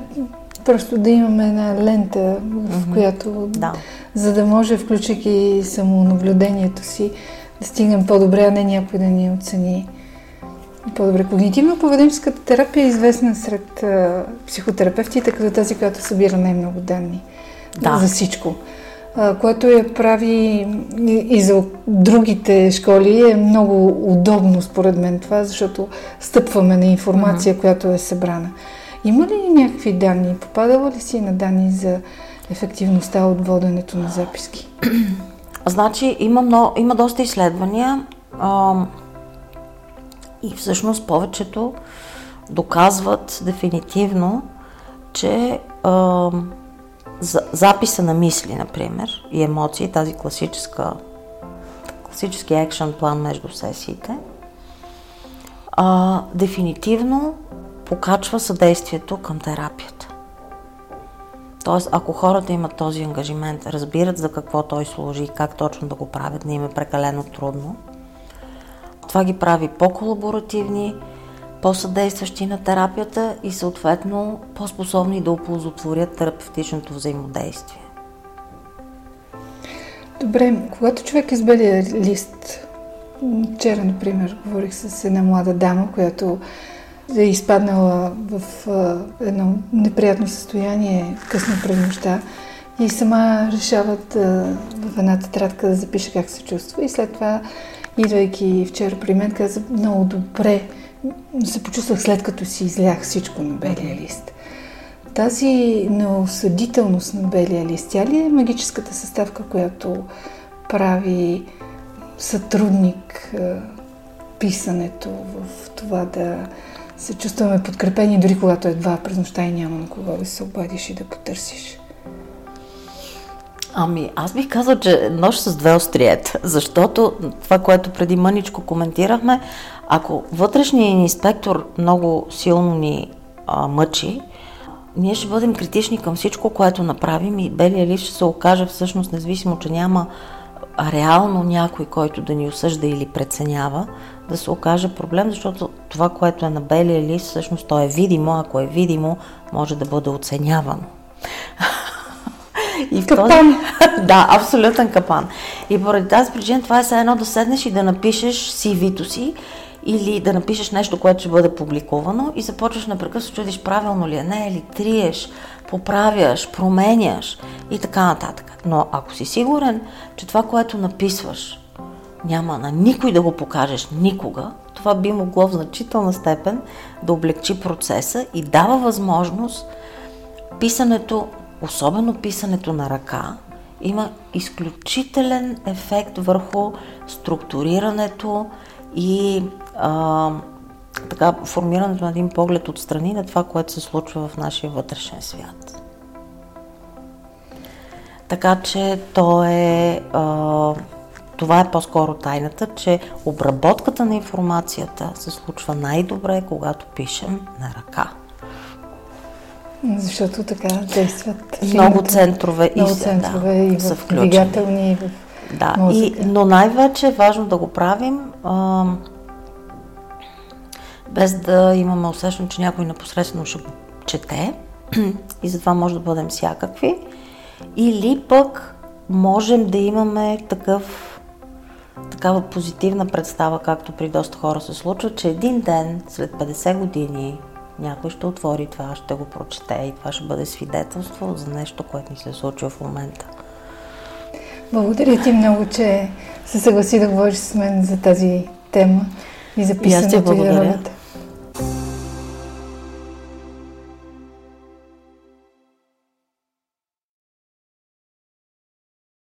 Просто 0.67 0.97
да 0.97 1.09
имаме 1.09 1.47
една 1.47 1.83
лента, 1.83 2.19
в 2.19 2.41
mm-hmm. 2.41 2.93
която, 2.93 3.47
да. 3.47 3.73
за 4.15 4.33
да 4.33 4.45
може, 4.45 4.77
включайки 4.77 5.61
самонаблюдението 5.63 6.83
си, 6.83 7.11
да 7.61 7.67
стигнем 7.67 8.05
по-добре, 8.05 8.45
а 8.45 8.51
не 8.51 8.63
някой 8.63 8.99
да 8.99 9.05
ни 9.05 9.29
оцени 9.29 9.87
по-добре. 10.95 11.23
Когнитивно-поведенческата 11.23 12.39
терапия 12.45 12.83
е 12.83 12.87
известна 12.87 13.35
сред 13.35 13.83
а, 13.83 14.23
психотерапевтите 14.47 15.31
като 15.31 15.51
тази, 15.51 15.75
която 15.75 16.01
събира 16.01 16.37
най-много 16.37 16.79
данни 16.79 17.23
да. 17.81 17.97
за 17.97 18.07
всичко. 18.07 18.55
Което 19.41 19.67
я 19.67 19.93
прави 19.93 20.67
и, 21.07 21.41
за 21.41 21.63
другите 21.87 22.71
школи 22.71 23.31
е 23.31 23.35
много 23.35 23.87
удобно 24.11 24.61
според 24.61 24.97
мен 24.97 25.19
това, 25.19 25.43
защото 25.43 25.87
стъпваме 26.19 26.77
на 26.77 26.85
информация, 26.85 27.55
mm-hmm. 27.55 27.59
която 27.59 27.87
е 27.87 27.97
събрана. 27.97 28.49
Има 29.03 29.27
ли 29.27 29.49
някакви 29.53 29.93
данни? 29.93 30.35
Попадала 30.35 30.91
ли 30.91 30.99
си 30.99 31.21
на 31.21 31.33
данни 31.33 31.71
за 31.71 31.99
ефективността 32.49 33.25
от 33.25 33.47
воденето 33.47 33.97
на 33.97 34.09
записки? 34.09 34.67
Значи 35.65 36.17
има, 36.19 36.41
много, 36.41 36.73
има 36.77 36.95
доста 36.95 37.21
изследвания 37.21 38.05
а, 38.39 38.75
и 40.43 40.55
всъщност 40.55 41.07
повечето 41.07 41.73
доказват 42.49 43.41
дефинитивно, 43.45 44.41
че 45.13 45.59
а, 45.83 46.29
за, 47.19 47.41
записа 47.53 48.03
на 48.03 48.13
мисли, 48.13 48.55
например, 48.55 49.27
и 49.31 49.43
емоции, 49.43 49.91
тази 49.91 50.13
класическа 50.13 50.93
класически 52.17 52.53
екшен 52.53 52.93
план 52.93 53.21
между 53.21 53.49
сесиите, 53.49 54.17
а, 55.71 56.21
дефинитивно 56.33 57.35
покачва 57.85 58.39
съдействието 58.39 59.17
към 59.17 59.39
терапията. 59.39 60.07
Тоест, 61.63 61.89
ако 61.91 62.13
хората 62.13 62.53
имат 62.53 62.75
този 62.75 63.03
ангажимент, 63.03 63.67
разбират 63.67 64.17
за 64.17 64.31
какво 64.31 64.63
той 64.63 64.85
служи 64.85 65.23
и 65.23 65.27
как 65.27 65.55
точно 65.55 65.87
да 65.87 65.95
го 65.95 66.05
правят, 66.05 66.45
не 66.45 66.53
им 66.53 66.65
е 66.65 66.69
прекалено 66.69 67.23
трудно, 67.23 67.75
това 69.07 69.23
ги 69.23 69.39
прави 69.39 69.67
по-колаборативни, 69.67 70.95
по-съдействащи 71.61 72.45
на 72.45 72.57
терапията 72.57 73.35
и 73.43 73.51
съответно 73.51 74.39
по-способни 74.55 75.21
да 75.21 75.31
оползотворят 75.31 76.15
терапевтичното 76.15 76.93
взаимодействие. 76.93 77.81
Добре, 80.19 80.55
когато 80.77 81.03
човек 81.03 81.31
избере 81.31 81.83
лист, 81.93 82.67
вчера, 83.55 83.83
например, 83.83 84.37
говорих 84.45 84.73
с 84.73 85.05
една 85.05 85.23
млада 85.23 85.53
дама, 85.53 85.91
която 85.93 86.37
е 87.17 87.23
изпаднала 87.23 88.11
в 88.29 88.41
едно 89.21 89.53
неприятно 89.73 90.27
състояние 90.27 91.17
късно 91.29 91.53
през 91.63 91.77
нощта 91.77 92.21
и 92.79 92.89
сама 92.89 93.49
решават 93.51 94.13
в 94.75 94.97
една 94.97 95.19
тетрадка 95.19 95.67
да 95.67 95.75
запише 95.75 96.13
как 96.13 96.29
се 96.29 96.43
чувства 96.43 96.83
и 96.83 96.89
след 96.89 97.13
това, 97.13 97.41
идвайки 97.97 98.65
вчера 98.69 98.95
при 98.99 99.13
мен, 99.13 99.31
каза 99.31 99.61
много 99.69 100.05
добре, 100.05 100.61
се 101.45 101.63
почувствах 101.63 102.01
след 102.01 102.23
като 102.23 102.45
си 102.45 102.65
излях 102.65 103.01
всичко 103.01 103.41
на 103.41 103.53
белия 103.53 103.95
лист. 103.95 104.31
Тази 105.13 105.87
неосъдителност 105.89 107.13
на 107.13 107.27
белия 107.27 107.65
лист, 107.65 107.87
тя 107.89 108.05
ли 108.05 108.17
е 108.17 108.29
магическата 108.29 108.93
съставка, 108.93 109.43
която 109.43 110.03
прави 110.69 111.45
сътрудник 112.17 113.35
писането 114.39 115.09
в 115.09 115.69
това 115.69 116.05
да 116.05 116.47
се 116.97 117.13
чувстваме 117.13 117.63
подкрепени, 117.63 118.19
дори 118.19 118.39
когато 118.39 118.67
едва 118.67 118.97
през 118.97 119.17
нощта 119.17 119.43
и 119.43 119.51
няма 119.51 119.77
на 119.77 119.89
кого 119.89 120.17
да 120.17 120.25
се 120.25 120.43
обадиш 120.43 120.89
и 120.89 120.93
да 120.93 121.03
потърсиш? 121.03 121.79
Ами, 123.79 124.11
аз 124.15 124.33
бих 124.33 124.49
казал, 124.49 124.75
че 124.75 125.09
нощ 125.11 125.39
с 125.39 125.55
две 125.55 125.75
остриета, 125.75 126.39
защото 126.43 127.13
това, 127.43 127.59
което 127.59 127.89
преди 127.89 128.15
мъничко 128.15 128.61
коментирахме, 128.61 129.41
ако 129.87 130.23
вътрешният 130.33 130.99
инспектор 130.99 131.67
много 131.77 132.27
силно 132.29 132.75
ни 132.75 133.11
а, 133.47 133.67
мъчи, 133.67 134.21
ние 134.95 135.15
ще 135.15 135.27
бъдем 135.27 135.55
критични 135.55 135.97
към 135.97 136.15
всичко, 136.15 136.49
което 136.49 136.83
направим 136.83 137.39
и 137.39 137.49
белия 137.49 137.87
лист 137.87 138.03
ще 138.03 138.13
се 138.13 138.25
окаже 138.25 138.65
всъщност, 138.65 139.11
независимо, 139.11 139.59
че 139.59 139.69
няма 139.69 140.07
реално 140.79 141.43
някой, 141.43 141.85
който 141.85 142.21
да 142.21 142.35
ни 142.35 142.47
осъжда 142.47 142.87
или 142.87 143.05
преценява, 143.05 143.87
да 144.29 144.37
се 144.37 144.51
окаже 144.51 144.95
проблем, 144.95 145.29
защото 145.29 145.69
това, 145.89 146.09
което 146.09 146.45
е 146.45 146.49
на 146.49 146.61
белия 146.61 147.01
лист, 147.01 147.25
всъщност 147.25 147.67
то 147.67 147.79
е 147.79 147.87
видимо, 147.87 148.39
ако 148.39 148.59
е 148.59 148.65
видимо, 148.65 149.17
може 149.53 149.75
да 149.75 149.85
бъде 149.85 150.09
оценявано. 150.09 150.83
И 152.91 153.05
капан. 153.05 153.29
Този... 153.29 154.05
да, 154.05 154.27
абсолютен 154.29 154.91
капан. 154.91 155.27
И 155.69 155.83
поради 155.83 156.07
тази 156.07 156.31
причина 156.31 156.61
това 156.61 156.79
е 156.79 156.83
все 156.83 156.99
едно 156.99 157.15
да 157.15 157.25
седнеш 157.25 157.65
и 157.65 157.71
да 157.71 157.83
напишеш 157.83 158.35
CV-то 158.35 159.05
си 159.05 159.33
или 159.85 160.19
да 160.19 160.33
напишеш 160.33 160.71
нещо, 160.71 160.99
което 160.99 161.19
ще 161.19 161.29
бъде 161.29 161.55
публикувано 161.55 162.33
и 162.35 162.41
започваш 162.41 162.87
напрекъснато 162.87 163.35
чудиш 163.35 163.59
правилно 163.59 164.07
ли 164.07 164.15
е, 164.15 164.23
не, 164.23 164.47
или 164.51 164.61
триеш, 164.75 165.29
поправяш, 165.67 166.51
променяш 166.51 167.37
и 167.71 167.79
така 167.79 168.05
нататък. 168.05 168.57
Но 168.65 168.87
ако 168.91 169.13
си 169.13 169.25
сигурен, 169.25 169.81
че 170.15 170.27
това, 170.27 170.43
което 170.43 170.77
написваш, 170.77 171.59
няма 172.25 172.57
на 172.57 172.71
никой 172.71 173.11
да 173.11 173.21
го 173.21 173.31
покажеш 173.31 173.87
никога, 173.91 174.51
това 174.73 174.95
би 174.95 175.11
могло 175.11 175.47
в 175.47 175.51
значителна 175.51 176.13
степен 176.13 176.61
да 177.03 177.13
облегчи 177.13 177.59
процеса 177.59 178.25
и 178.33 178.41
дава 178.41 178.77
възможност 178.77 179.65
писането, 180.59 181.27
особено 181.61 182.13
писането 182.13 182.73
на 182.73 182.89
ръка, 182.89 183.37
има 183.81 184.09
изключителен 184.33 185.57
ефект 185.65 186.17
върху 186.17 186.71
структурирането 187.07 188.45
и 188.95 189.43
а, 189.77 190.31
така, 191.09 191.33
формирането 191.43 192.03
на 192.03 192.09
един 192.09 192.29
поглед 192.29 192.69
отстрани 192.69 193.13
на 193.13 193.25
това, 193.25 193.43
което 193.43 193.73
се 193.73 193.81
случва 193.81 194.27
в 194.27 194.37
нашия 194.37 194.69
вътрешен 194.69 195.21
свят. 195.21 195.83
Така 198.27 198.61
че 198.61 198.99
то 199.13 199.43
е, 199.43 200.01
а, 200.13 200.73
това 201.37 201.59
е 201.59 201.71
по-скоро 201.71 202.13
тайната, 202.13 202.67
че 202.75 202.99
обработката 203.25 204.05
на 204.05 204.15
информацията 204.15 205.11
се 205.15 205.31
случва 205.31 205.75
най-добре, 205.75 206.43
когато 206.49 206.85
пишем 206.85 207.47
на 207.59 207.69
ръка. 207.77 208.11
Защото 209.83 210.43
така 210.43 210.67
действат 210.67 211.59
много 211.63 212.01
центрове, 212.01 212.71
много 212.75 212.91
и, 212.91 212.95
центрове 212.95 213.53
да, 213.53 213.63
и 213.63 213.77
в 213.77 214.07
двигателни, 214.09 214.91
и 214.91 214.95
в 214.95 215.11
да, 215.53 215.89
и, 215.91 216.15
но 216.25 216.45
най-вече 216.45 217.07
е 217.07 217.11
важно 217.11 217.45
да 217.45 217.57
го 217.57 217.67
правим 217.67 218.19
а, 218.43 218.85
без 221.11 221.39
да 221.39 221.75
имаме 221.75 222.07
усещане, 222.07 222.49
че 222.49 222.61
някой 222.61 222.85
непосредствено 222.85 223.45
ще 223.45 223.59
чете 224.05 224.53
и 225.43 225.49
затова 225.49 225.73
може 225.73 225.93
да 225.93 225.99
бъдем 225.99 226.27
всякакви. 226.27 226.99
Или 227.75 228.23
пък 228.29 228.75
можем 229.09 229.67
да 229.67 229.77
имаме 229.77 230.37
такъв, 230.49 231.19
такава 232.11 232.41
позитивна 232.41 233.05
представа, 233.05 233.59
както 233.59 233.91
при 233.91 234.09
доста 234.09 234.37
хора 234.37 234.61
се 234.61 234.73
случва, 234.73 235.15
че 235.15 235.29
един 235.29 235.61
ден, 235.61 236.01
след 236.07 236.31
50 236.31 236.77
години, 236.77 237.39
някой 237.79 238.09
ще 238.09 238.25
отвори 238.25 238.65
това, 238.65 238.95
ще 238.95 239.13
го 239.13 239.25
прочете 239.25 239.73
и 239.73 239.91
това 239.91 240.11
ще 240.11 240.23
бъде 240.23 240.45
свидетелство 240.45 241.33
за 241.35 241.47
нещо, 241.47 241.83
което 241.83 242.13
ни 242.13 242.19
се 242.19 242.33
случва 242.33 242.69
в 242.69 242.81
момента. 242.81 243.25
Благодаря 244.73 245.21
ти 245.23 245.31
много, 245.31 245.65
че 245.65 246.09
се 246.45 246.59
съгласи 246.59 246.99
да 246.99 247.07
говориш 247.07 247.35
с 247.35 247.55
мен 247.55 247.83
за 247.83 248.01
тази 248.01 248.47
тема 248.71 249.05
и 249.57 249.63
за 249.63 249.77
писането 249.77 250.33
и, 250.33 250.37
и 250.37 250.49
работа. 250.49 250.91